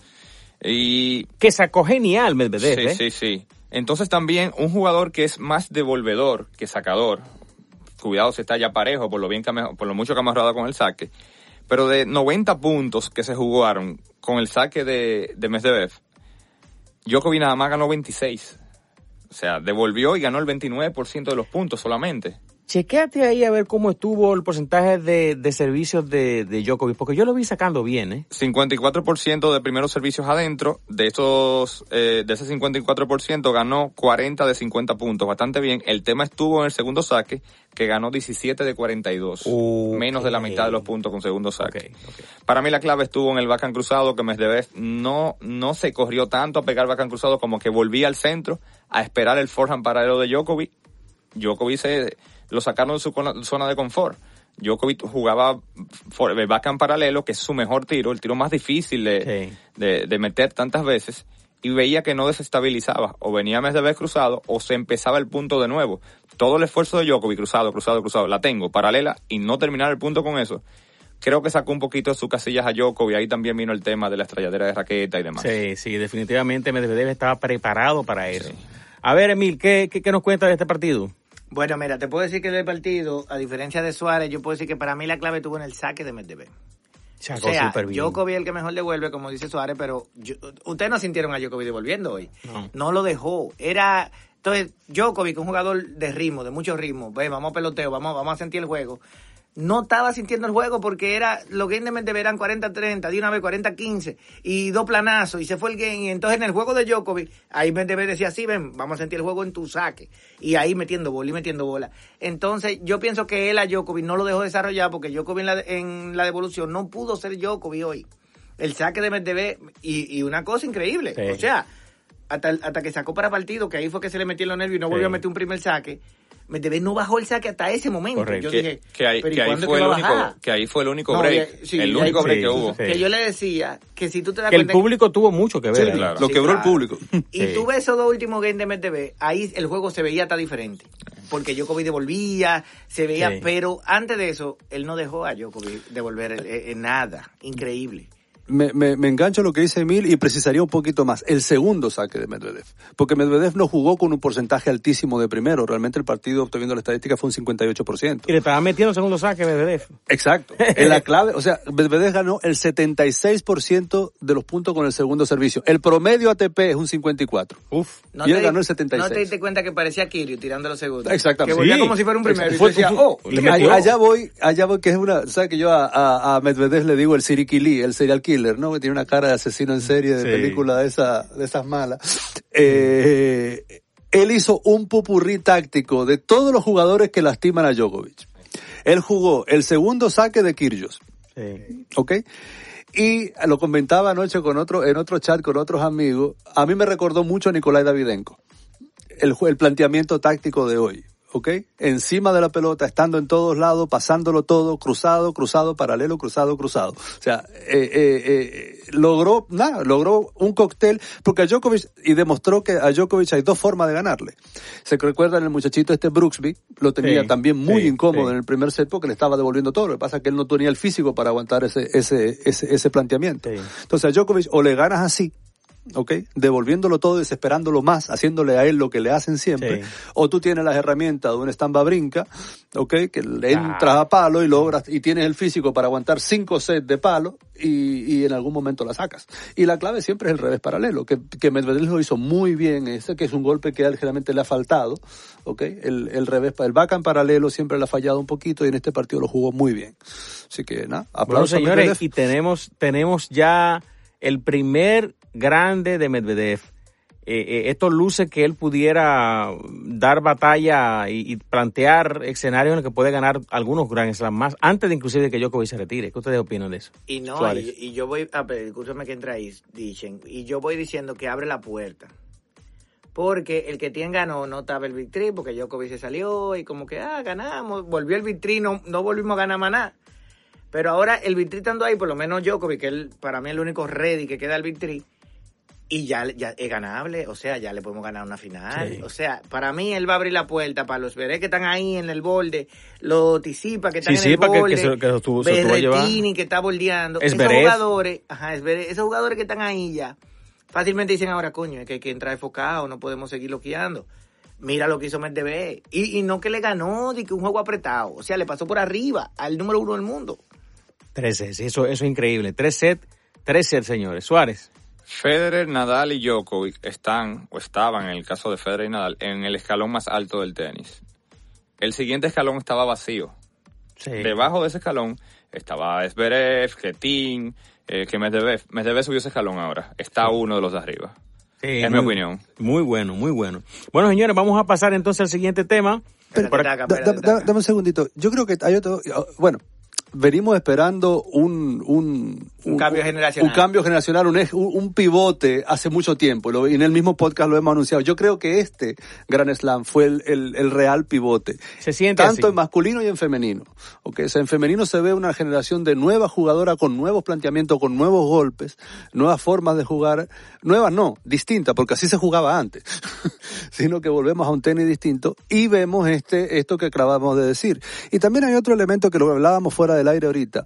[0.63, 1.25] Y...
[1.39, 2.95] Que sacó genial Medvedev, Sí, ¿eh?
[2.95, 3.47] sí, sí.
[3.71, 7.21] Entonces también un jugador que es más devolvedor que sacador,
[8.09, 10.55] cuidado si está ya parejo por lo bien que por lo mucho que ha mejorado
[10.55, 11.11] con el saque,
[11.69, 15.93] pero de 90 puntos que se jugaron con el saque de, de Medvedev,
[17.07, 18.61] Djokovic nada más ganó 26.
[19.31, 22.38] O sea, devolvió y ganó el 29% de los puntos solamente.
[22.66, 27.14] Chequéate ahí a ver cómo estuvo el porcentaje de, de servicios de, de Djokovic, porque
[27.14, 28.27] yo lo vi sacando bien, ¿eh?
[28.31, 34.94] 54% de primeros servicios adentro, de esos, eh, de ese 54% ganó 40 de 50
[34.96, 35.83] puntos, bastante bien.
[35.85, 37.42] El tema estuvo en el segundo saque,
[37.74, 39.46] que ganó 17 de 42,
[39.98, 41.92] menos de la mitad de los puntos con segundo saque.
[42.46, 46.29] Para mí la clave estuvo en el bacán cruzado, que Medvedev no, no se corrió
[46.29, 50.18] tanto a pegar bacán cruzado como que volvía al centro a esperar el forehand paralelo
[50.18, 50.70] de Djokovic.
[51.35, 52.16] Djokovic se
[52.51, 54.19] lo sacaron de su zona de confort.
[54.57, 55.59] Djokovic jugaba
[56.37, 60.53] el backhand paralelo, que es su mejor tiro, el tiro más difícil de, de, meter
[60.53, 61.27] tantas veces,
[61.63, 65.27] y veía que no desestabilizaba, o venía mes de vez cruzado, o se empezaba el
[65.27, 66.01] punto de nuevo.
[66.37, 69.99] Todo el esfuerzo de Djokovic, cruzado, cruzado, cruzado, la tengo, paralela, y no terminar el
[69.99, 70.63] punto con eso,
[71.21, 74.09] creo que sacó un poquito de sus casillas a Djokovic, ahí también vino el tema
[74.09, 75.43] de la estrelladera de raqueta y demás.
[75.43, 78.53] Sí, sí, definitivamente Medvedev estaba preparado para eso.
[79.03, 81.11] A ver, Emil, ¿qué, qué, qué nos cuenta de este partido?
[81.55, 84.67] Bueno, mira, te puedo decir que del partido, a diferencia de Suárez, yo puedo decir
[84.67, 86.49] que para mí la clave tuvo en el saque de Medvedev.
[86.49, 90.09] O sea, Djokovic el que mejor devuelve, como dice Suárez, pero
[90.64, 92.29] ustedes no sintieron a Djokovic devolviendo hoy.
[92.73, 92.90] No.
[92.90, 93.53] lo dejó.
[93.57, 98.17] Era, entonces, Djokovic, un jugador de ritmo, de mucho ritmo, ve, vamos a peloteo, vamos,
[98.17, 98.99] vamos a sentir el juego
[99.57, 103.40] no estaba sintiendo el juego porque era lo que de verán 40-30, de una vez
[103.40, 106.05] 40-15 y dos planazos y se fue el game.
[106.05, 109.19] Y entonces en el juego de Djokovic, ahí Medvedev decía, sí, ven, vamos a sentir
[109.19, 110.09] el juego en tu saque.
[110.40, 111.90] Y ahí metiendo bola y metiendo bola.
[112.21, 115.61] Entonces yo pienso que él a Djokovic no lo dejó desarrollar porque Djokovic en la,
[115.61, 118.07] en la devolución no pudo ser Djokovic hoy.
[118.59, 121.14] El saque de Medvedev y, y una cosa increíble.
[121.33, 121.67] O sea,
[122.29, 124.77] hasta, hasta que sacó para partido, que ahí fue que se le metió los nervios
[124.77, 126.01] y no volvió a meter un primer saque
[126.47, 128.25] Medvedev no bajó el saque hasta ese momento.
[128.37, 131.73] Yo dije, que, ahí, que ahí fue el único, que ahí fue el único break,
[131.73, 132.77] el único break que hubo.
[132.77, 135.71] Que yo le decía que si tú te das que el público tuvo mucho que
[135.71, 135.97] ver.
[136.21, 136.99] Lo quebró el público.
[137.31, 140.37] Y tú ves esos dos últimos games de Medvedev, ahí el juego se veía hasta
[140.37, 140.85] diferente.
[141.31, 146.47] Porque Djokovic devolvía, se veía, pero antes de eso, él no dejó a Djokovic devolver
[146.47, 147.31] en nada.
[147.41, 148.09] Increíble
[148.47, 151.25] me, me, me, engancho a lo que dice Emil y precisaría un poquito más.
[151.27, 152.65] El segundo saque de Medvedev.
[152.97, 155.67] Porque Medvedev no jugó con un porcentaje altísimo de primero.
[155.67, 158.23] Realmente el partido, estoy viendo la estadística, fue un 58%.
[158.27, 159.83] Y le estaba metiendo el segundo saque Medvedev.
[160.09, 160.55] Exacto.
[160.59, 165.27] en la clave, o sea, Medvedev ganó el 76% de los puntos con el segundo
[165.27, 165.63] servicio.
[165.67, 167.59] El promedio ATP es un 54.
[167.71, 168.01] Uf.
[168.27, 169.09] y él ganó el 76.
[169.09, 171.13] No te diste cuenta que parecía Kirio tirando los segundos.
[171.13, 171.55] Exactamente.
[171.55, 172.55] Que volvía como si fuera un primero.
[172.55, 173.19] y decía, oh,
[173.71, 177.15] allá voy, allá voy, que es una, sabes que yo a, a, Medvedev le digo
[177.15, 178.73] el Sirikili, el serial killer, ¿no?
[178.73, 182.01] Que tiene una cara de asesino en serie, de película de, esa, de esas malas.
[182.51, 188.29] Eh, él hizo un pupurrí táctico de todos los jugadores que lastiman a Djokovic.
[188.85, 191.01] Él jugó el segundo saque de Kyrgios.
[191.35, 191.87] Sí.
[191.97, 192.12] ¿Ok?
[192.97, 196.37] Y lo comentaba anoche con otro, en otro chat con otros amigos.
[196.55, 198.38] A mí me recordó mucho a Nikolai Davidenko.
[199.18, 201.05] El, el planteamiento táctico de hoy.
[201.35, 201.49] ¿Ok?
[201.79, 206.92] Encima de la pelota, estando en todos lados, pasándolo todo, cruzado, cruzado, paralelo, cruzado, cruzado.
[206.92, 212.62] O sea, eh, eh, eh, logró, nada, logró un cóctel, porque a Djokovic, y demostró
[212.62, 214.37] que a Djokovic hay dos formas de ganarle.
[214.85, 218.88] Se recuerdan el muchachito este Brooksby, lo tenía también muy incómodo en el primer set
[218.88, 219.88] porque le estaba devolviendo todo.
[219.88, 222.73] Lo que pasa es que él no tenía el físico para aguantar ese, ese, ese,
[222.73, 223.51] ese planteamiento.
[223.51, 225.33] Entonces a Djokovic o le ganas así,
[225.94, 226.12] ¿ok?
[226.35, 229.83] Devolviéndolo todo, desesperándolo más, haciéndole a él lo que le hacen siempre.
[230.14, 232.27] O tú tienes las herramientas de un estamba brinca,
[232.75, 232.94] ¿ok?
[233.12, 236.87] Que le entras a palo y logras, y tienes el físico para aguantar cinco sets
[236.87, 239.27] de palo y, y en algún momento la sacas.
[239.57, 242.88] Y la clave siempre es el revés paralelo, que, que Medvedev lo hizo muy bien,
[242.88, 244.94] ese que es un golpe que generalmente le ha faltado,
[245.44, 245.62] ¿ok?
[245.62, 248.75] El, el revés, el back en paralelo siempre le ha fallado un poquito y en
[248.75, 249.97] este partido lo jugó muy bien.
[250.51, 251.61] Así que nada, aplausos.
[251.61, 253.83] Bueno, señores, y tenemos, tenemos ya
[254.20, 256.61] el primer grande de Medvedev.
[257.27, 262.94] Eh, eh, esto luce que él pudiera dar batalla y, plantear escenarios en los que
[262.94, 266.12] puede ganar algunos Grand Slam más antes de inclusive que Djokovic se retire.
[266.12, 266.92] ¿Qué ustedes opinan de eso?
[267.07, 271.14] Y no, y, yo voy, a escúchame que entra ahí, dicen, y yo voy diciendo
[271.14, 272.09] que abre la puerta.
[273.14, 276.85] Porque el que tiene ganó no estaba el Victory, porque Djokovic se salió y como
[276.85, 279.94] que, ah, ganamos, volvió el Victory, no, no volvimos a ganar más nada.
[280.75, 283.55] Pero ahora el Victory estando ahí, por lo menos Djokovic, que él, para mí es
[283.55, 285.05] el único ready que queda el Victory,
[285.88, 289.01] y ya, ya es ganable, o sea, ya le podemos ganar una final.
[289.05, 291.64] O sea, para mí él va a abrir la puerta para los veré que están
[291.64, 292.68] ahí en el borde,
[293.01, 297.20] los Tisipa que están en el borde, que, que, que está bordeando.
[297.20, 300.16] esos jugadores, ajá, esos jugadores que están ahí ya,
[300.68, 304.07] fácilmente dicen ahora, coño, es que hay que entrar enfocado, no podemos seguir loqueando.
[304.61, 305.83] Mira lo que hizo Medvedev.
[305.90, 308.14] Y, y no que le ganó, de que un juego apretado.
[308.14, 310.38] O sea, le pasó por arriba al número uno del mundo.
[311.12, 312.53] Tres sets, eso, eso es increíble.
[312.55, 313.07] Tres sets,
[313.42, 314.25] tres sets, señores.
[314.25, 314.70] Suárez.
[315.05, 319.45] Federer, Nadal y Djokovic están, o estaban en el caso de Federer y Nadal, en
[319.45, 321.03] el escalón más alto del tenis.
[321.79, 323.35] El siguiente escalón estaba vacío.
[324.07, 325.19] Debajo de ese escalón
[325.53, 327.55] estaba Zverev, Ketin,
[327.87, 328.62] eh, que Medvedev.
[328.71, 329.95] Medvedev subió ese escalón ahora.
[329.99, 331.14] Está uno de los de arriba.
[331.61, 332.40] Sí, es mi opinión.
[332.59, 333.62] Muy bueno, muy bueno.
[333.93, 336.03] Bueno, señores, vamos a pasar entonces al siguiente tema.
[336.35, 338.09] dame un segundito.
[338.14, 339.01] Yo creo que hay otro.
[339.38, 339.59] Bueno,
[340.14, 343.50] venimos esperando un, un, un, cambio generacional.
[343.50, 346.66] Un cambio generacional, un, un, pivote hace mucho tiempo.
[346.68, 348.00] y en el mismo podcast lo hemos anunciado.
[348.00, 348.96] Yo creo que este
[349.29, 351.59] Gran Slam fue el, el, el real pivote.
[351.81, 353.64] Se siente Tanto en masculino y en femenino.
[354.03, 358.27] Okay, en femenino se ve una generación de nuevas jugadoras con nuevos planteamientos, con nuevos
[358.27, 358.79] golpes,
[359.12, 360.29] nuevas formas de jugar.
[360.62, 362.85] Nuevas no, distintas, porque así se jugaba antes.
[363.70, 367.83] Sino que volvemos a un tenis distinto y vemos este, esto que acabamos de decir.
[368.11, 370.64] Y también hay otro elemento que lo hablábamos fuera aire ahorita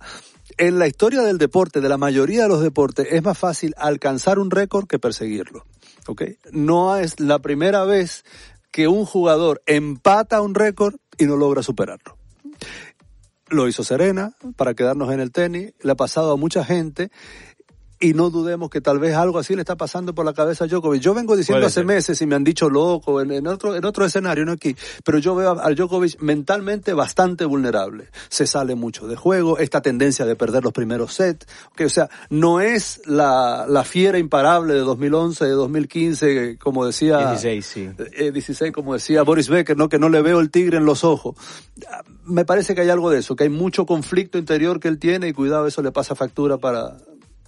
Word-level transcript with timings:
en 0.56 0.78
la 0.78 0.86
historia 0.86 1.22
del 1.22 1.38
deporte, 1.38 1.80
de 1.80 1.88
la 1.88 1.98
mayoría 1.98 2.42
de 2.42 2.48
los 2.48 2.62
deportes, 2.62 3.06
es 3.10 3.22
más 3.22 3.38
fácil 3.38 3.74
alcanzar 3.76 4.38
un 4.38 4.50
récord 4.50 4.86
que 4.86 4.98
perseguirlo. 4.98 5.64
¿okay? 6.06 6.38
No 6.52 6.96
es 6.96 7.20
la 7.20 7.38
primera 7.38 7.84
vez 7.84 8.24
que 8.70 8.88
un 8.88 9.04
jugador 9.04 9.62
empata 9.66 10.40
un 10.40 10.54
récord 10.54 10.96
y 11.16 11.26
no 11.26 11.36
logra 11.36 11.62
superarlo. 11.62 12.16
Lo 13.48 13.66
hizo 13.66 13.82
Serena 13.82 14.34
para 14.56 14.74
quedarnos 14.74 15.10
en 15.12 15.20
el 15.20 15.32
tenis, 15.32 15.72
le 15.80 15.92
ha 15.92 15.96
pasado 15.96 16.32
a 16.32 16.36
mucha 16.36 16.64
gente 16.64 17.10
y 18.00 18.14
no 18.14 18.30
dudemos 18.30 18.70
que 18.70 18.80
tal 18.80 18.98
vez 18.98 19.14
algo 19.14 19.38
así 19.38 19.54
le 19.54 19.62
está 19.62 19.76
pasando 19.76 20.14
por 20.14 20.24
la 20.24 20.32
cabeza 20.32 20.64
a 20.64 20.66
Djokovic. 20.66 21.02
Yo 21.02 21.14
vengo 21.14 21.36
diciendo 21.36 21.66
hace 21.66 21.84
meses 21.84 22.20
y 22.22 22.26
me 22.26 22.36
han 22.36 22.44
dicho 22.44 22.70
loco 22.70 23.20
en, 23.20 23.46
otro, 23.46 23.74
en 23.74 23.84
otro 23.84 24.04
escenario, 24.04 24.44
no 24.44 24.52
aquí, 24.52 24.76
pero 25.04 25.18
yo 25.18 25.34
veo 25.34 25.60
al 25.60 25.74
Djokovic 25.74 26.20
mentalmente 26.20 26.92
bastante 26.92 27.44
vulnerable. 27.44 28.08
Se 28.28 28.46
sale 28.46 28.74
mucho 28.74 29.08
de 29.08 29.16
juego, 29.16 29.58
esta 29.58 29.82
tendencia 29.82 30.24
de 30.24 30.36
perder 30.36 30.62
los 30.62 30.72
primeros 30.72 31.14
sets, 31.14 31.46
que 31.74 31.86
o 31.86 31.90
sea, 31.90 32.08
no 32.30 32.60
es 32.60 33.02
la, 33.06 33.66
la 33.68 33.84
fiera 33.84 34.18
imparable 34.18 34.74
de 34.74 34.80
2011, 34.80 35.44
de 35.44 35.50
2015, 35.50 36.58
como 36.58 36.86
decía... 36.86 37.30
16, 37.30 37.66
sí. 37.66 37.90
Eh, 38.12 38.30
16, 38.30 38.72
como 38.72 38.94
decía 38.94 39.22
Boris 39.22 39.48
Becker, 39.48 39.76
¿no? 39.76 39.88
Que 39.88 39.98
no 39.98 40.08
le 40.08 40.22
veo 40.22 40.40
el 40.40 40.50
tigre 40.50 40.76
en 40.76 40.84
los 40.84 41.02
ojos. 41.02 41.36
Me 42.24 42.44
parece 42.44 42.74
que 42.74 42.82
hay 42.82 42.90
algo 42.90 43.10
de 43.10 43.18
eso, 43.18 43.34
que 43.34 43.44
hay 43.44 43.50
mucho 43.50 43.86
conflicto 43.86 44.38
interior 44.38 44.78
que 44.78 44.88
él 44.88 44.98
tiene 44.98 45.28
y 45.28 45.32
cuidado, 45.32 45.66
eso 45.66 45.82
le 45.82 45.90
pasa 45.90 46.14
factura 46.14 46.58
para, 46.58 46.96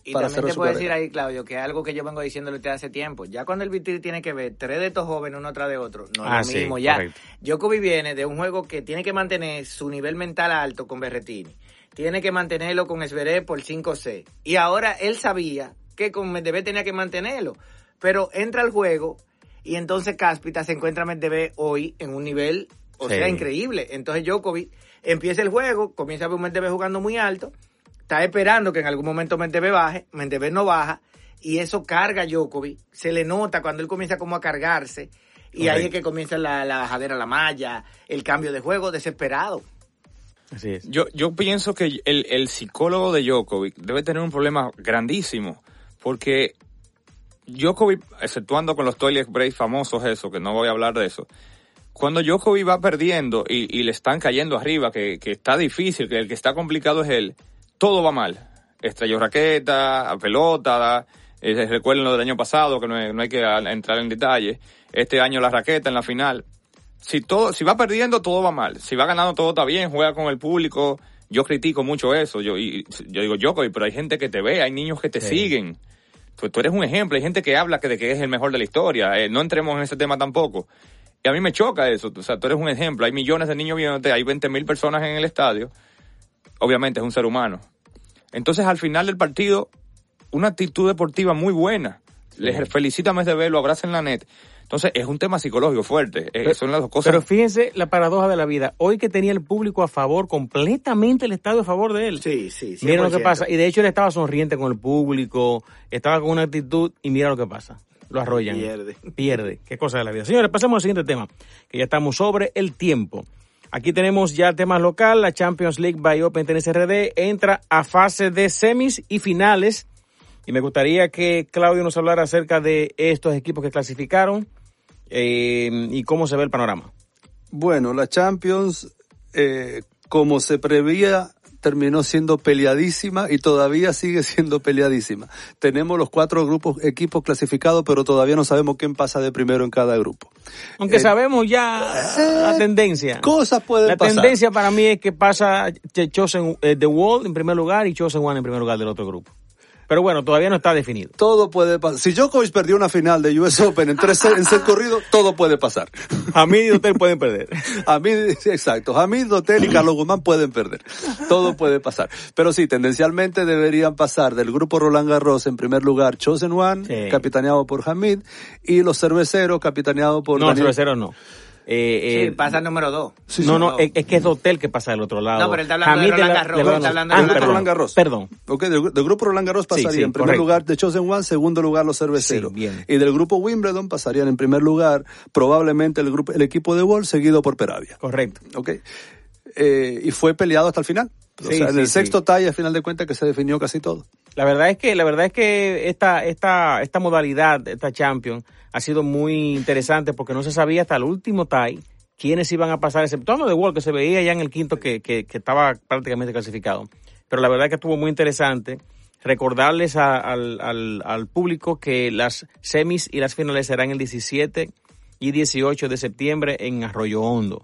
y 0.04 0.12
también 0.12 0.46
te 0.46 0.54
puedo 0.54 0.72
decir 0.72 0.90
ahí, 0.90 1.10
Claudio, 1.10 1.44
que 1.44 1.58
algo 1.58 1.82
que 1.82 1.94
yo 1.94 2.04
vengo 2.04 2.20
diciéndole 2.20 2.58
desde 2.58 2.70
hace 2.70 2.90
tiempo. 2.90 3.24
Ya 3.24 3.44
cuando 3.44 3.64
el 3.64 3.70
Vitri 3.70 4.00
tiene 4.00 4.22
que 4.22 4.32
ver 4.32 4.54
tres 4.56 4.80
de 4.80 4.86
estos 4.86 5.06
jóvenes 5.06 5.38
uno 5.38 5.52
tras 5.52 5.68
de 5.68 5.76
otro, 5.76 6.06
no 6.16 6.24
es 6.24 6.30
ah, 6.30 6.40
lo 6.40 6.58
mismo 6.58 6.78
ya. 6.78 6.98
Djokovic 7.40 7.80
viene 7.80 8.14
de 8.14 8.26
un 8.26 8.36
juego 8.36 8.66
que 8.66 8.82
tiene 8.82 9.04
que 9.04 9.12
mantener 9.12 9.66
su 9.66 9.88
nivel 9.88 10.16
mental 10.16 10.52
alto 10.52 10.86
con 10.86 11.00
Berretini. 11.00 11.54
Tiene 11.94 12.22
que 12.22 12.32
mantenerlo 12.32 12.86
con 12.86 13.02
Esveré 13.02 13.42
por 13.42 13.60
5C. 13.60 14.24
Y 14.44 14.56
ahora 14.56 14.92
él 14.92 15.16
sabía 15.16 15.74
que 15.96 16.12
con 16.12 16.32
Medvedev 16.32 16.64
tenía 16.64 16.84
que 16.84 16.92
mantenerlo. 16.92 17.56
Pero 17.98 18.30
entra 18.32 18.62
al 18.62 18.70
juego 18.70 19.18
y 19.62 19.76
entonces 19.76 20.16
Cáspita 20.16 20.64
se 20.64 20.72
encuentra 20.72 21.04
Medvedev 21.04 21.52
hoy 21.56 21.94
en 21.98 22.14
un 22.14 22.24
nivel, 22.24 22.68
o 22.96 23.08
sea, 23.08 23.28
increíble. 23.28 23.88
Entonces 23.90 24.24
Djokovic 24.24 24.70
empieza 25.02 25.42
el 25.42 25.48
juego, 25.48 25.94
comienza 25.94 26.24
a 26.24 26.28
ver 26.28 26.36
un 26.36 26.42
Medvedev 26.42 26.70
jugando 26.70 27.00
muy 27.00 27.16
alto 27.18 27.52
está 28.11 28.25
esperando 28.25 28.73
que 28.73 28.81
en 28.81 28.88
algún 28.88 29.07
momento 29.07 29.38
Mendebe 29.38 29.70
baje, 29.70 30.07
Mendebe 30.11 30.51
no 30.51 30.64
baja, 30.64 31.01
y 31.40 31.59
eso 31.59 31.85
carga 31.85 32.23
a 32.23 32.27
Djokovic, 32.27 32.81
se 32.90 33.12
le 33.12 33.25
nota 33.25 33.62
cuando 33.62 33.83
él 33.83 33.88
comienza 33.88 34.18
como 34.18 34.35
a 34.35 34.40
cargarse, 34.40 35.11
y 35.53 35.68
ahí 35.68 35.85
es 35.85 35.90
que 35.90 36.03
comienza 36.03 36.37
la, 36.37 36.64
bajadera 36.66 37.14
a 37.14 37.18
la 37.18 37.27
malla, 37.27 37.85
el 38.09 38.25
cambio 38.25 38.53
de 38.53 38.59
juego 38.59 38.90
desesperado. 38.90 39.62
Así 40.53 40.73
es. 40.73 40.88
Yo, 40.90 41.05
yo 41.14 41.37
pienso 41.37 41.73
que 41.73 42.01
el, 42.05 42.27
el 42.29 42.49
psicólogo 42.49 43.12
de 43.12 43.23
Djokovic 43.23 43.77
debe 43.77 44.03
tener 44.03 44.20
un 44.20 44.33
problema 44.33 44.73
grandísimo, 44.77 45.62
porque 46.03 46.55
Djokovic, 47.46 48.03
exceptuando 48.20 48.75
con 48.75 48.87
los 48.87 48.96
toilet 48.96 49.29
breaks 49.29 49.55
famosos, 49.55 50.05
eso, 50.05 50.33
que 50.33 50.40
no 50.40 50.53
voy 50.53 50.66
a 50.66 50.73
hablar 50.73 50.94
de 50.94 51.07
eso, 51.07 51.29
cuando 51.92 52.25
Djokovic 52.25 52.66
va 52.66 52.81
perdiendo 52.81 53.44
y, 53.49 53.79
y 53.79 53.85
le 53.85 53.92
están 53.92 54.18
cayendo 54.18 54.59
arriba, 54.59 54.90
que, 54.90 55.20
que, 55.20 55.31
está 55.31 55.57
difícil, 55.57 56.09
que 56.09 56.18
el 56.18 56.27
que 56.27 56.35
está 56.35 56.55
complicado 56.55 57.05
es 57.05 57.11
él, 57.11 57.37
todo 57.81 58.03
va 58.03 58.12
mal. 58.12 58.38
Estrelló 58.83 59.19
raqueta, 59.19 60.14
pelota, 60.21 61.07
eh, 61.40 61.66
recuerden 61.66 62.05
lo 62.05 62.12
del 62.12 62.21
año 62.21 62.37
pasado, 62.37 62.79
que 62.79 62.87
no, 62.87 62.95
hay 62.95 63.29
que 63.29 63.40
entrar 63.40 63.99
en 63.99 64.11
detalle. 64.11 64.61
Este 64.93 65.19
año 65.19 65.40
la 65.40 65.49
raqueta 65.49 65.88
en 65.88 65.95
la 65.95 66.03
final. 66.03 66.45
Si 66.99 67.23
todo, 67.23 67.55
si 67.55 67.64
va 67.64 67.79
perdiendo, 67.79 68.21
todo 68.21 68.43
va 68.43 68.51
mal. 68.51 68.79
Si 68.81 68.97
va 68.97 69.07
ganando, 69.07 69.33
todo 69.33 69.49
está 69.49 69.64
bien, 69.64 69.90
juega 69.90 70.12
con 70.12 70.27
el 70.27 70.38
público. 70.38 71.01
Yo 71.31 71.43
critico 71.45 71.83
mucho 71.83 72.14
eso. 72.14 72.43
Yo, 72.43 72.59
y, 72.59 72.85
yo 73.07 73.23
digo, 73.23 73.37
yo, 73.37 73.55
pero 73.55 73.87
hay 73.87 73.93
gente 73.93 74.19
que 74.19 74.29
te 74.29 74.43
ve, 74.43 74.62
hay 74.62 74.71
niños 74.71 75.01
que 75.01 75.09
te 75.09 75.23
siguen. 75.23 75.79
Tú, 76.37 76.51
tú, 76.51 76.61
eres 76.61 76.73
un 76.73 76.85
ejemplo, 76.85 77.16
hay 77.16 77.23
gente 77.23 77.40
que 77.40 77.57
habla 77.57 77.81
que 77.81 77.88
de 77.88 77.97
que 77.97 78.12
es 78.12 78.21
el 78.21 78.29
mejor 78.29 78.53
de 78.53 78.59
la 78.59 78.64
historia. 78.64 79.19
Eh, 79.19 79.31
no 79.31 79.40
entremos 79.40 79.75
en 79.77 79.83
ese 79.83 79.97
tema 79.97 80.19
tampoco. 80.19 80.69
Y 81.25 81.29
a 81.31 81.33
mí 81.33 81.40
me 81.40 81.53
choca 81.53 81.88
eso. 81.88 82.12
O 82.14 82.23
sea, 82.23 82.38
tú 82.38 82.47
eres 82.47 82.59
un 82.59 82.69
ejemplo. 82.69 83.07
Hay 83.07 83.12
millones 83.12 83.49
de 83.49 83.55
niños 83.55 83.79
viéndote, 83.79 84.12
hay 84.12 84.23
20 84.23 84.51
mil 84.51 84.66
personas 84.66 85.03
en 85.03 85.16
el 85.16 85.25
estadio 85.25 85.71
obviamente 86.61 87.01
es 87.01 87.05
un 87.05 87.12
ser 87.12 87.27
humano. 87.27 87.61
Entonces 88.33 88.66
al 88.66 88.79
final 88.79 89.07
del 89.07 89.16
partido, 89.16 89.71
una 90.31 90.49
actitud 90.49 90.88
deportiva 90.88 91.35
muy 91.35 91.53
buena. 91.53 92.01
Les 92.37 92.69
felicita 92.69 93.11
a 93.11 93.12
Mes 93.12 93.27
de 93.27 93.35
verlo, 93.35 93.59
abraza 93.59 93.87
en 93.87 93.93
la 93.93 94.03
net. 94.03 94.27
Entonces, 94.71 94.93
es 94.95 95.05
un 95.07 95.19
tema 95.19 95.40
psicológico 95.40 95.83
fuerte. 95.83 96.31
Eh, 96.33 96.55
son 96.55 96.71
las 96.71 96.81
dos 96.81 96.90
cosas. 96.90 97.11
Pero 97.11 97.23
fíjense 97.23 97.73
la 97.75 97.87
paradoja 97.87 98.29
de 98.29 98.37
la 98.37 98.47
vida. 98.47 98.75
Hoy 98.79 98.99
que 98.99 99.09
tenía 99.09 99.33
el 99.33 99.43
público 99.43 99.83
a 99.83 99.88
favor, 99.88 100.29
completamente 100.29 101.27
el 101.27 101.33
estadio 101.33 101.62
a 101.62 101.64
favor 101.64 101.93
de 101.93 102.07
él. 102.07 102.23
Sí, 102.23 102.53
sí, 102.53 102.77
sí. 102.77 102.87
Mira 102.87 103.03
lo 103.03 103.11
que 103.11 103.19
pasa. 103.19 103.47
Y 103.49 103.57
de 103.57 103.66
hecho 103.66 103.81
él 103.81 103.88
estaba 103.88 104.12
sonriente 104.12 104.57
con 104.57 104.71
el 104.71 104.79
público, 104.79 105.64
estaba 105.90 106.21
con 106.21 106.31
una 106.31 106.43
actitud 106.43 106.93
y 107.03 107.11
mira 107.11 107.31
lo 107.31 107.37
que 107.37 107.49
pasa. 107.49 107.81
Lo 108.11 108.21
arrollan. 108.21 108.57
Pierde. 108.57 108.97
Pierde. 109.12 109.59
Qué 109.66 109.77
cosa 109.77 109.99
de 109.99 110.05
la 110.05 110.12
vida. 110.12 110.25
Señores, 110.25 110.53
pasemos 110.53 110.77
al 110.77 110.83
siguiente 110.83 111.03
tema, 111.03 111.27
que 111.69 111.79
ya 111.79 111.85
estamos 111.85 112.14
sobre 112.14 112.53
el 112.55 112.73
tiempo. 112.75 113.25
Aquí 113.72 113.92
tenemos 113.92 114.35
ya 114.35 114.52
temas 114.52 114.80
local. 114.80 115.20
La 115.20 115.33
Champions 115.33 115.78
League 115.78 116.00
by 116.00 116.22
Open 116.22 116.46
Tennis 116.46 116.70
RD 116.70 117.12
entra 117.16 117.61
a 117.68 117.85
fase 117.85 118.30
de 118.30 118.50
semis 118.50 119.02
y 119.09 119.20
finales. 119.20 119.87
Y 120.46 120.52
me 120.52 120.61
gustaría 120.61 121.11
que 121.11 121.46
Claudio 121.50 121.85
nos 121.85 121.96
hablara 121.96 122.22
acerca 122.22 122.61
de 122.61 122.94
estos 122.96 123.35
equipos 123.35 123.62
que 123.62 123.70
clasificaron 123.70 124.48
eh, 125.09 125.70
y 125.90 126.02
cómo 126.02 126.26
se 126.26 126.37
ve 126.37 126.42
el 126.42 126.50
panorama. 126.50 126.92
Bueno, 127.52 127.92
la 127.94 128.09
Champions, 128.09 128.96
eh, 129.35 129.83
como 130.09 130.40
se 130.40 130.59
prevía, 130.59 131.30
terminó 131.61 132.03
siendo 132.03 132.38
peleadísima 132.38 133.27
y 133.31 133.38
todavía 133.38 133.92
sigue 133.92 134.23
siendo 134.23 134.61
peleadísima. 134.61 135.29
Tenemos 135.59 135.99
los 135.99 136.11
cuatro 136.11 136.46
grupos, 136.46 136.83
equipos 136.83 137.23
clasificados, 137.23 137.85
pero 137.85 138.05
todavía 138.05 138.37
no 138.37 138.44
sabemos 138.44 138.77
quién 138.77 138.94
pasa 138.94 139.20
de 139.20 139.33
primero 139.33 139.64
en 139.64 139.70
cada 139.70 139.96
grupo. 139.99 140.31
Aunque 140.79 140.96
eh, 140.96 141.01
sabemos 141.01 141.46
ya 141.46 141.92
la 142.18 142.57
tendencia. 142.59 143.20
Cosas 143.20 143.62
pueden 143.62 143.96
pasar. 143.96 144.14
La 144.16 144.23
tendencia 144.23 144.51
para 144.51 144.70
mí 144.70 144.85
es 144.85 145.01
que 145.01 145.12
pasa 145.12 145.73
Chosen 146.11 146.57
The 146.61 146.87
Wall 146.87 147.27
en 147.27 147.35
primer 147.35 147.57
lugar 147.57 147.87
y 147.87 147.94
Chosen 147.94 148.25
One 148.25 148.38
en 148.38 148.42
primer 148.42 148.61
lugar 148.61 148.79
del 148.79 148.88
otro 148.88 149.07
grupo. 149.07 149.33
Pero 149.90 150.03
bueno, 150.03 150.22
todavía 150.22 150.48
no 150.48 150.55
está 150.55 150.72
definido. 150.72 151.11
Todo 151.16 151.50
puede 151.50 151.81
pasar. 151.81 151.98
Si 151.98 152.12
Djokovic 152.12 152.53
perdió 152.53 152.76
una 152.76 152.88
final 152.88 153.22
de 153.22 153.40
US 153.40 153.59
Open 153.59 153.88
en 153.88 153.96
tres 153.96 154.24
en 154.24 154.44
set 154.44 154.62
corrido, 154.62 155.00
todo 155.11 155.35
puede 155.35 155.59
pasar. 155.59 155.90
Hamid 156.33 156.61
y 156.61 156.68
Dotel 156.68 156.94
pueden 156.94 157.18
perder. 157.18 157.48
Hamid, 157.87 158.37
exacto. 158.44 158.96
Hamid, 158.96 159.26
Dotel 159.26 159.64
y 159.64 159.68
Carlos 159.68 159.96
Guzmán 159.96 160.20
pueden 160.20 160.53
perder. 160.53 160.81
Todo 161.29 161.57
puede 161.57 161.81
pasar. 161.81 162.09
Pero 162.37 162.53
sí, 162.53 162.68
tendencialmente 162.68 163.44
deberían 163.44 163.96
pasar 163.96 164.37
del 164.37 164.53
grupo 164.53 164.79
Roland 164.79 165.09
Garros 165.09 165.48
en 165.48 165.57
primer 165.57 165.83
lugar 165.83 166.16
Chosen 166.16 166.53
One, 166.53 167.09
capitaneado 167.11 167.66
por 167.66 167.83
Hamid, 167.88 168.20
y 168.62 168.85
los 168.85 168.96
cerveceros 168.96 169.59
capitaneados 169.59 170.22
por... 170.22 170.38
No, 170.38 170.55
cerveceros 170.55 170.96
no. 170.96 171.14
Eh, 171.66 172.27
sí, 172.29 172.31
pasa 172.33 172.59
el 172.59 172.64
número 172.64 172.90
dos. 172.90 173.12
no, 173.44 173.59
no, 173.59 173.79
es, 173.79 173.92
que 173.92 174.16
es 174.16 174.25
Hotel 174.25 174.59
que 174.59 174.68
pasa 174.68 174.90
del 174.90 175.03
otro 175.03 175.20
lado. 175.20 175.40
No, 175.40 175.51
pero 175.51 175.62
él 175.62 175.70
está 175.70 175.75
hablando 175.75 176.03
de 176.03 176.11
Roland 176.11 176.35
Garros. 176.35 176.77
está 176.77 176.88
hablando 176.88 177.35
de 177.35 177.40
Roland 177.40 177.66
Garros. 177.66 177.94
Perdón. 177.94 178.29
Ok, 178.49 178.64
del, 178.64 178.90
grupo 179.05 179.27
Roland 179.27 179.46
Garros 179.46 179.66
pasaría 179.66 180.05
en 180.05 180.12
primer 180.12 180.37
lugar 180.37 180.64
de 180.64 180.77
Chosen 180.77 181.09
One, 181.09 181.23
segundo 181.23 181.62
lugar 181.62 181.87
los 181.87 181.99
cerveceros. 181.99 182.53
bien. 182.53 182.85
Y 182.88 182.96
del 182.96 183.12
grupo 183.12 183.37
Wimbledon 183.37 183.88
pasarían 183.88 184.29
en 184.29 184.37
primer 184.37 184.62
lugar 184.62 185.05
probablemente 185.33 186.01
el 186.01 186.11
grupo 186.11 186.33
el 186.33 186.42
equipo 186.42 186.75
de 186.75 186.83
Wall 186.83 187.07
seguido 187.07 187.42
por 187.42 187.57
Peravia. 187.57 187.96
Correcto. 187.99 188.40
Ok. 188.55 188.70
Eh, 189.57 190.01
y 190.05 190.11
fue 190.11 190.35
peleado 190.35 190.68
hasta 190.68 190.81
el 190.81 190.87
final. 190.87 191.11
O 191.40 191.50
sea, 191.50 191.68
en 191.68 191.79
el 191.79 191.88
sexto 191.88 192.22
talla, 192.22 192.48
al 192.48 192.55
final 192.55 192.72
de 192.72 192.83
cuentas, 192.83 193.07
que 193.07 193.14
se 193.14 193.26
definió 193.26 193.59
casi 193.59 193.81
todo. 193.81 194.05
La 194.35 194.44
verdad 194.44 194.70
es 194.70 194.79
que, 194.79 194.94
la 194.94 195.05
verdad 195.05 195.26
es 195.26 195.33
que 195.33 195.88
esta, 195.88 196.24
esta, 196.24 196.83
esta 196.83 196.98
modalidad, 197.00 197.66
esta 197.66 197.92
Champions, 197.92 198.44
ha 198.72 198.81
sido 198.81 199.03
muy 199.03 199.57
interesante 199.57 200.12
porque 200.12 200.35
no 200.35 200.42
se 200.42 200.53
sabía 200.53 200.83
hasta 200.83 200.96
el 200.96 201.05
último 201.05 201.46
tie 201.46 201.81
quiénes 202.20 202.53
iban 202.53 202.70
a 202.70 202.81
pasar, 202.81 203.03
exceptuando 203.03 203.46
de 203.46 203.55
Wall, 203.55 203.72
que 203.72 203.81
se 203.81 203.92
veía 203.92 204.20
ya 204.20 204.33
en 204.33 204.40
el 204.40 204.50
quinto 204.50 204.79
que, 204.79 205.00
que, 205.00 205.26
estaba 205.33 205.74
prácticamente 205.88 206.33
clasificado. 206.33 206.88
Pero 207.29 207.40
la 207.40 207.48
verdad 207.48 207.66
es 207.66 207.70
que 207.70 207.76
estuvo 207.76 207.96
muy 207.96 208.11
interesante 208.11 208.79
recordarles 209.22 209.96
al, 209.96 210.61
al, 210.61 211.03
al, 211.05 211.26
público 211.26 211.81
que 211.81 212.11
las 212.11 212.46
semis 212.61 213.09
y 213.11 213.20
las 213.20 213.35
finales 213.35 213.66
serán 213.66 213.90
el 213.90 213.98
17 213.98 214.70
y 215.18 215.31
18 215.33 215.88
de 215.88 215.96
septiembre 215.96 216.57
en 216.61 216.85
Arroyo 216.85 217.22
Hondo, 217.22 217.62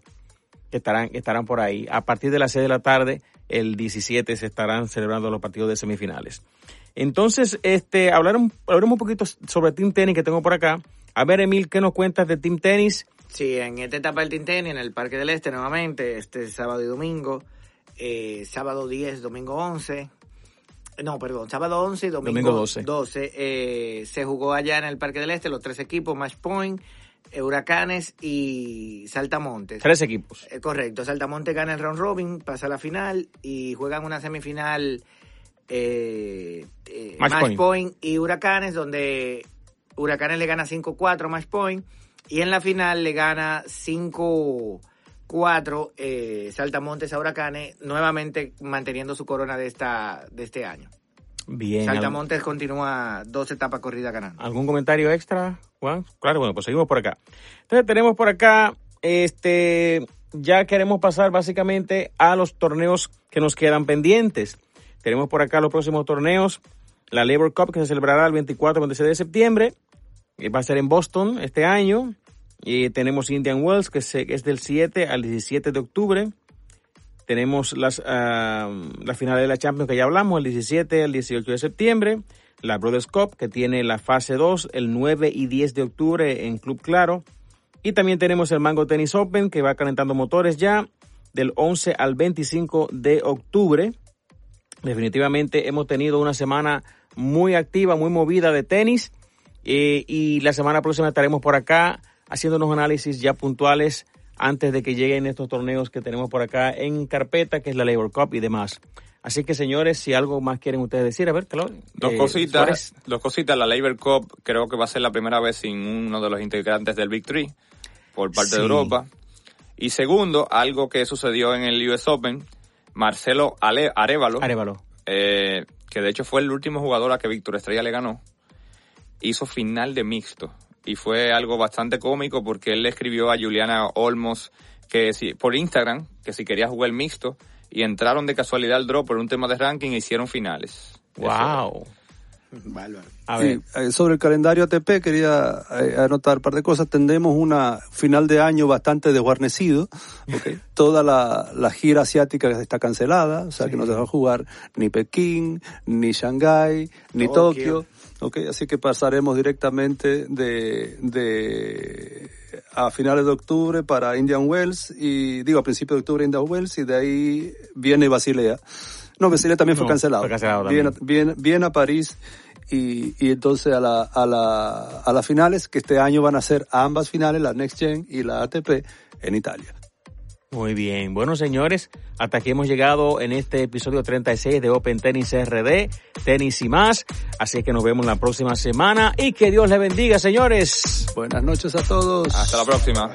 que 0.71 0.79
estarán, 0.79 1.11
estarán 1.12 1.45
por 1.45 1.61
ahí. 1.61 1.87
A 1.91 2.07
partir 2.07 2.31
de 2.31 2.39
las 2.39 2.53
6 2.53 2.62
de 2.62 2.69
la 2.69 2.79
tarde, 2.79 3.21
el 3.49 3.77
17 3.77 4.37
se 4.37 4.47
estarán 4.47 4.89
celebrando 4.89 5.31
los 5.31 5.41
partidos 5.41 5.69
de 5.69 5.77
semifinales. 5.77 6.43
Entonces, 6.95 7.59
este, 7.63 8.13
hablaremos, 8.13 8.53
hablaremos 8.67 8.95
un 8.95 8.99
poquito 8.99 9.25
sobre 9.27 9.73
Team 9.73 9.93
Tennis 9.93 10.15
que 10.15 10.23
tengo 10.23 10.43
por 10.43 10.55
acá. 10.55 10.81
A 11.15 11.25
ver, 11.25 11.41
Emil, 11.41 11.69
¿qué 11.69 11.81
nos 11.81 11.93
cuentas 11.93 12.27
de 12.27 12.37
Team 12.37 12.59
Tennis? 12.59 13.07
Sí, 13.29 13.59
en 13.59 13.79
esta 13.79 13.97
etapa 13.97 14.21
del 14.21 14.31
Tinteni, 14.31 14.71
en 14.71 14.79
el 14.79 14.93
Parque 14.93 15.19
del 15.19 15.31
Este 15.31 15.51
nuevamente, 15.51 16.17
este 16.17 16.49
sábado 16.49 16.83
y 16.83 16.87
domingo, 16.87 17.43
eh, 17.99 18.47
sábado 18.49 18.89
10, 18.89 19.21
domingo 19.21 19.57
11, 19.57 20.09
no, 21.03 21.19
perdón, 21.19 21.51
sábado 21.51 21.83
11 21.83 22.07
y 22.07 22.11
domingo, 22.11 22.53
12, 22.53 22.83
12 22.83 23.33
eh, 23.35 24.07
se 24.07 24.25
jugó 24.25 24.55
allá 24.55 24.79
en 24.79 24.85
el 24.85 24.97
Parque 24.97 25.21
del 25.21 25.31
Este, 25.31 25.51
los 25.51 25.61
tres 25.61 25.79
equipos, 25.79 26.17
Match 26.17 26.37
Point, 26.37 26.81
Huracanes 27.41 28.15
y 28.21 29.07
Saltamontes. 29.09 29.83
Tres 29.83 30.03
equipos. 30.03 30.47
Eh, 30.51 30.61
correcto, 30.61 31.05
Saltamontes 31.05 31.55
gana 31.55 31.75
el 31.75 31.81
round 31.81 31.99
robin, 31.99 32.41
pasa 32.41 32.67
a 32.67 32.69
la 32.69 32.79
final 32.79 33.29
y 33.43 33.75
juegan 33.75 34.05
una 34.05 34.21
semifinal 34.21 35.03
eh, 35.69 36.67
Match, 37.19 37.57
point. 37.57 37.97
y 38.01 38.19
Huracanes, 38.19 38.75
donde 38.75 39.45
Huracanes 39.97 40.39
le 40.39 40.47
gana 40.47 40.65
5-4 40.65 41.29
Match 41.29 41.47
Point 41.47 41.85
y 42.29 42.41
en 42.41 42.51
la 42.51 42.61
final 42.61 43.05
le 43.05 43.12
gana 43.12 43.62
5-4 43.67 45.93
eh, 45.97 46.51
Saltamontes 46.53 47.12
a 47.12 47.19
Huracanes, 47.19 47.81
nuevamente 47.81 48.55
manteniendo 48.61 49.15
su 49.15 49.25
corona 49.27 49.57
de, 49.57 49.67
esta, 49.67 50.27
de 50.31 50.45
este 50.45 50.65
año. 50.65 50.91
Bien. 51.47 51.85
Saltamontes 51.85 52.43
continúa 52.43 53.23
dos 53.27 53.51
etapas 53.51 53.81
corridas 53.81 54.13
ganando. 54.13 54.43
¿Algún 54.43 54.67
comentario 54.67 55.11
extra, 55.11 55.61
Juan? 55.81 56.05
Claro, 56.21 56.41
bueno, 56.41 56.55
pues 56.55 56.65
seguimos 56.65 56.89
por 56.89 56.99
acá. 56.99 57.19
Entonces 57.63 57.87
tenemos 57.87 58.17
por 58.17 58.29
acá, 58.29 58.75
este, 59.03 60.07
ya 60.33 60.65
queremos 60.65 61.01
pasar 61.01 61.31
básicamente 61.31 62.11
a 62.19 62.35
los 62.35 62.55
torneos 62.55 63.11
que 63.31 63.41
nos 63.41 63.55
quedan 63.55 63.87
pendientes. 63.87 64.59
Tenemos 65.03 65.29
por 65.29 65.43
acá 65.43 65.61
los 65.61 65.71
próximos 65.71 66.05
torneos, 66.05 66.61
la 67.11 67.25
Labor 67.25 67.55
Cup 67.55 67.73
que 67.73 67.81
se 67.81 67.87
celebrará 67.87 68.27
el 68.27 68.33
24 68.33 68.81
26 68.81 69.09
de 69.09 69.15
septiembre, 69.15 69.75
va 70.55 70.59
a 70.59 70.65
ser 70.65 70.79
en 70.79 70.89
Boston 70.89 71.39
este 71.41 71.65
año. 71.65 72.15
Y 72.63 72.91
tenemos 72.91 73.31
Indian 73.31 73.63
Wells, 73.63 73.91
que 73.91 73.99
es 73.99 74.43
del 74.45 74.59
7 74.59 75.07
al 75.07 75.23
17 75.23 75.73
de 75.73 75.79
octubre. 75.79 76.29
Tenemos 77.27 77.77
las, 77.77 77.99
uh, 77.99 78.03
la 78.05 79.15
final 79.15 79.39
de 79.39 79.49
la 79.49 79.59
Champions 79.59 79.89
que 79.89 79.97
ya 79.97 80.05
hablamos, 80.05 80.39
el 80.39 80.45
17 80.45 81.03
al 81.03 81.12
18 81.12 81.51
de 81.51 81.59
septiembre. 81.59 82.21
La 82.62 82.79
Brothers 82.79 83.07
Cup, 83.07 83.37
que 83.37 83.49
tiene 83.49 83.85
la 83.85 83.99
fase 83.99 84.35
2, 84.35 84.71
el 84.73 84.93
9 84.93 85.31
y 85.33 85.47
10 85.47 85.75
de 85.75 85.83
octubre 85.83 86.47
en 86.47 86.59
Club 86.59 86.81
Claro. 86.81 87.25
Y 87.83 87.93
también 87.93 88.19
tenemos 88.19 88.51
el 88.53 88.61
Mango 88.61 88.87
Tennis 88.87 89.15
Open, 89.15 89.51
que 89.51 89.61
va 89.61 89.75
calentando 89.75 90.15
motores 90.15 90.57
ya, 90.57 90.89
del 91.35 91.53
11 91.57 91.95
al 91.99 92.15
25 92.15 92.89
de 92.93 93.21
octubre. 93.23 93.93
Definitivamente 94.83 95.69
hemos 95.69 95.87
tenido 95.87 96.19
una 96.19 96.33
semana 96.33 96.83
muy 97.17 97.55
activa, 97.55 97.97
muy 97.97 98.11
movida 98.11 98.53
de 98.53 98.62
tenis. 98.62 99.12
Eh, 99.65 100.05
y 100.07 100.41
la 100.41 100.53
semana 100.53 100.81
próxima 100.81 101.09
estaremos 101.09 101.41
por 101.41 101.57
acá 101.57 102.01
haciendo 102.29 102.57
unos 102.57 102.73
análisis 102.73 103.21
ya 103.21 103.35
puntuales 103.35 104.07
antes 104.37 104.72
de 104.72 104.83
que 104.83 104.94
lleguen 104.94 105.27
estos 105.27 105.49
torneos 105.49 105.90
que 105.90 106.01
tenemos 106.01 106.29
por 106.31 106.42
acá 106.42 106.70
en 106.70 107.07
carpeta, 107.07 107.61
que 107.61 107.70
es 107.70 107.77
la 107.77 107.85
Labor 107.85 108.11
Cup 108.12 108.35
y 108.35 108.40
demás. 108.40 108.81
Así 109.22 109.42
que, 109.44 109.55
señores, 109.55 109.99
si 109.99 110.14
algo 110.14 110.40
más 110.40 110.61
quieren 110.61 110.81
ustedes 110.81 111.05
decir, 111.05 111.29
a 111.29 111.33
ver, 111.33 111.46
Claudio. 111.46 111.83
Dos 111.94 112.12
eh, 112.12 112.16
cositas. 112.16 112.94
Dos 113.07 113.20
cositas. 113.20 113.59
La 113.59 113.66
Labor 113.66 113.96
Cup 113.96 114.40
creo 114.42 114.68
que 114.68 114.77
va 114.77 114.85
a 114.85 114.88
ser 114.88 115.03
la 115.03 115.11
primera 115.11 115.40
vez 115.40 115.57
sin 115.57 115.79
uno 115.85 116.20
de 116.20 116.31
los 116.31 116.40
integrantes 116.40 116.94
del 116.94 117.09
Big 117.09 117.25
Three 117.25 117.51
por 118.14 118.31
parte 118.33 118.57
de 118.57 118.62
Europa. 118.62 119.07
Y 119.77 119.90
segundo, 119.90 120.46
algo 120.51 120.88
que 120.88 121.05
sucedió 121.07 121.55
en 121.55 121.64
el 121.64 121.88
US 121.90 122.07
Open, 122.09 122.44
Marcelo 122.94 123.57
Ale 123.61 123.90
Arevalo, 123.94 124.42
Arevalo. 124.42 124.77
Eh, 125.07 125.66
que 125.90 126.01
de 126.01 126.09
hecho 126.09 126.25
fue 126.25 126.40
el 126.40 126.51
último 126.51 126.81
jugador 126.81 127.12
a 127.12 127.18
que 127.18 127.29
Víctor 127.29 127.57
Estrella 127.57 127.83
le 127.83 127.90
ganó 127.90 128.22
hizo 129.20 129.46
final 129.46 129.94
de 129.94 130.05
mixto. 130.05 130.53
Y 130.87 130.96
fue 130.96 131.33
algo 131.33 131.59
bastante 131.59 131.99
cómico 131.99 132.42
porque 132.42 132.72
él 132.72 132.83
le 132.83 132.88
escribió 132.88 133.31
a 133.31 133.37
Juliana 133.37 133.88
Olmos 133.94 134.53
que 134.88 135.12
si, 135.12 135.35
por 135.35 135.55
Instagram 135.55 136.07
que 136.25 136.33
si 136.33 136.44
quería 136.44 136.68
jugar 136.68 136.88
el 136.88 136.96
mixto 136.96 137.37
y 137.70 137.83
entraron 137.83 138.25
de 138.25 138.35
casualidad 138.35 138.77
al 138.77 138.87
drop 138.87 139.07
por 139.07 139.18
un 139.18 139.29
tema 139.29 139.49
de 139.49 139.57
ranking 139.57 139.90
e 139.90 139.96
hicieron 139.96 140.29
finales. 140.29 141.01
Wow. 141.16 141.87
A 143.27 143.38
ver. 143.38 143.61
Eh, 143.75 143.90
sobre 143.90 144.14
el 144.14 144.20
calendario 144.20 144.64
ATP 144.64 145.03
quería 145.03 145.62
eh, 145.70 145.96
anotar 145.99 146.38
un 146.38 146.42
par 146.42 146.55
de 146.55 146.62
cosas. 146.62 146.88
Tendremos 146.88 147.35
una 147.37 147.81
final 147.90 148.27
de 148.29 148.40
año 148.40 148.66
bastante 148.66 149.12
desguarnecido. 149.12 149.88
Okay. 150.33 150.61
Toda 150.75 151.03
la, 151.03 151.51
la, 151.55 151.70
gira 151.70 152.03
asiática 152.03 152.49
está 152.61 152.79
cancelada, 152.79 153.42
o 153.42 153.51
sea 153.51 153.68
que 153.68 153.77
no 153.77 153.87
se 153.87 153.92
va 153.92 154.03
a 154.03 154.07
jugar 154.07 154.46
ni 154.77 154.90
Pekín, 154.90 155.61
ni 155.87 156.12
Shanghái, 156.12 156.90
ni 157.14 157.29
Tokio. 157.29 157.87
Okay, 158.19 158.47
así 158.47 158.67
que 158.67 158.79
pasaremos 158.79 159.37
directamente 159.37 160.27
de, 160.29 160.97
de 161.03 162.31
a 162.73 162.91
finales 162.91 163.27
de 163.27 163.31
octubre 163.31 163.83
para 163.83 164.17
Indian 164.17 164.49
Wells 164.49 164.91
y 164.91 165.43
digo 165.43 165.59
a 165.59 165.63
principios 165.63 165.97
de 165.97 166.01
octubre 166.01 166.25
Indian 166.25 166.45
Wells 166.49 166.79
y 166.79 166.85
de 166.85 166.97
ahí 166.97 167.53
viene 167.75 168.09
Basilea. 168.09 168.59
No, 169.19 169.29
Basilea 169.29 169.57
también 169.57 169.77
fue 169.77 169.87
cancelado. 169.87 170.23
Fue 170.23 170.31
cancelado 170.31 170.69
Viene, 170.69 170.91
viene, 171.01 171.35
viene, 171.37 171.67
a 171.67 171.71
París 171.71 172.17
y, 172.71 173.14
y 173.25 173.33
entonces 173.33 173.75
a, 173.75 173.81
la, 173.81 174.03
a, 174.03 174.27
la, 174.27 175.01
a 175.05 175.12
las 175.12 175.27
finales, 175.27 175.69
que 175.69 175.79
este 175.79 175.99
año 175.99 176.23
van 176.23 176.37
a 176.37 176.41
ser 176.41 176.67
ambas 176.71 177.11
finales, 177.11 177.43
la 177.43 177.53
Next 177.53 177.79
Gen 177.79 178.07
y 178.09 178.23
la 178.23 178.43
ATP, 178.43 178.85
en 179.21 179.35
Italia. 179.35 179.75
Muy 180.53 180.74
bien. 180.74 181.12
Bueno, 181.12 181.34
señores, 181.34 181.90
hasta 182.18 182.38
aquí 182.38 182.51
hemos 182.51 182.68
llegado 182.68 183.20
en 183.20 183.32
este 183.32 183.64
episodio 183.64 184.03
36 184.03 184.62
de 184.62 184.70
Open 184.70 184.99
Tennis 184.99 185.32
RD, 185.32 185.90
tenis 186.24 186.62
y 186.62 186.68
más. 186.68 187.05
Así 187.38 187.62
que 187.62 187.72
nos 187.72 187.82
vemos 187.82 188.07
la 188.07 188.16
próxima 188.16 188.55
semana 188.55 189.12
y 189.16 189.32
que 189.32 189.51
Dios 189.51 189.68
les 189.68 189.78
bendiga, 189.78 190.18
señores. 190.18 191.07
Buenas 191.16 191.42
noches 191.42 191.74
a 191.74 191.82
todos. 191.82 192.34
Hasta 192.34 192.59
la 192.59 192.64
próxima. 192.64 193.14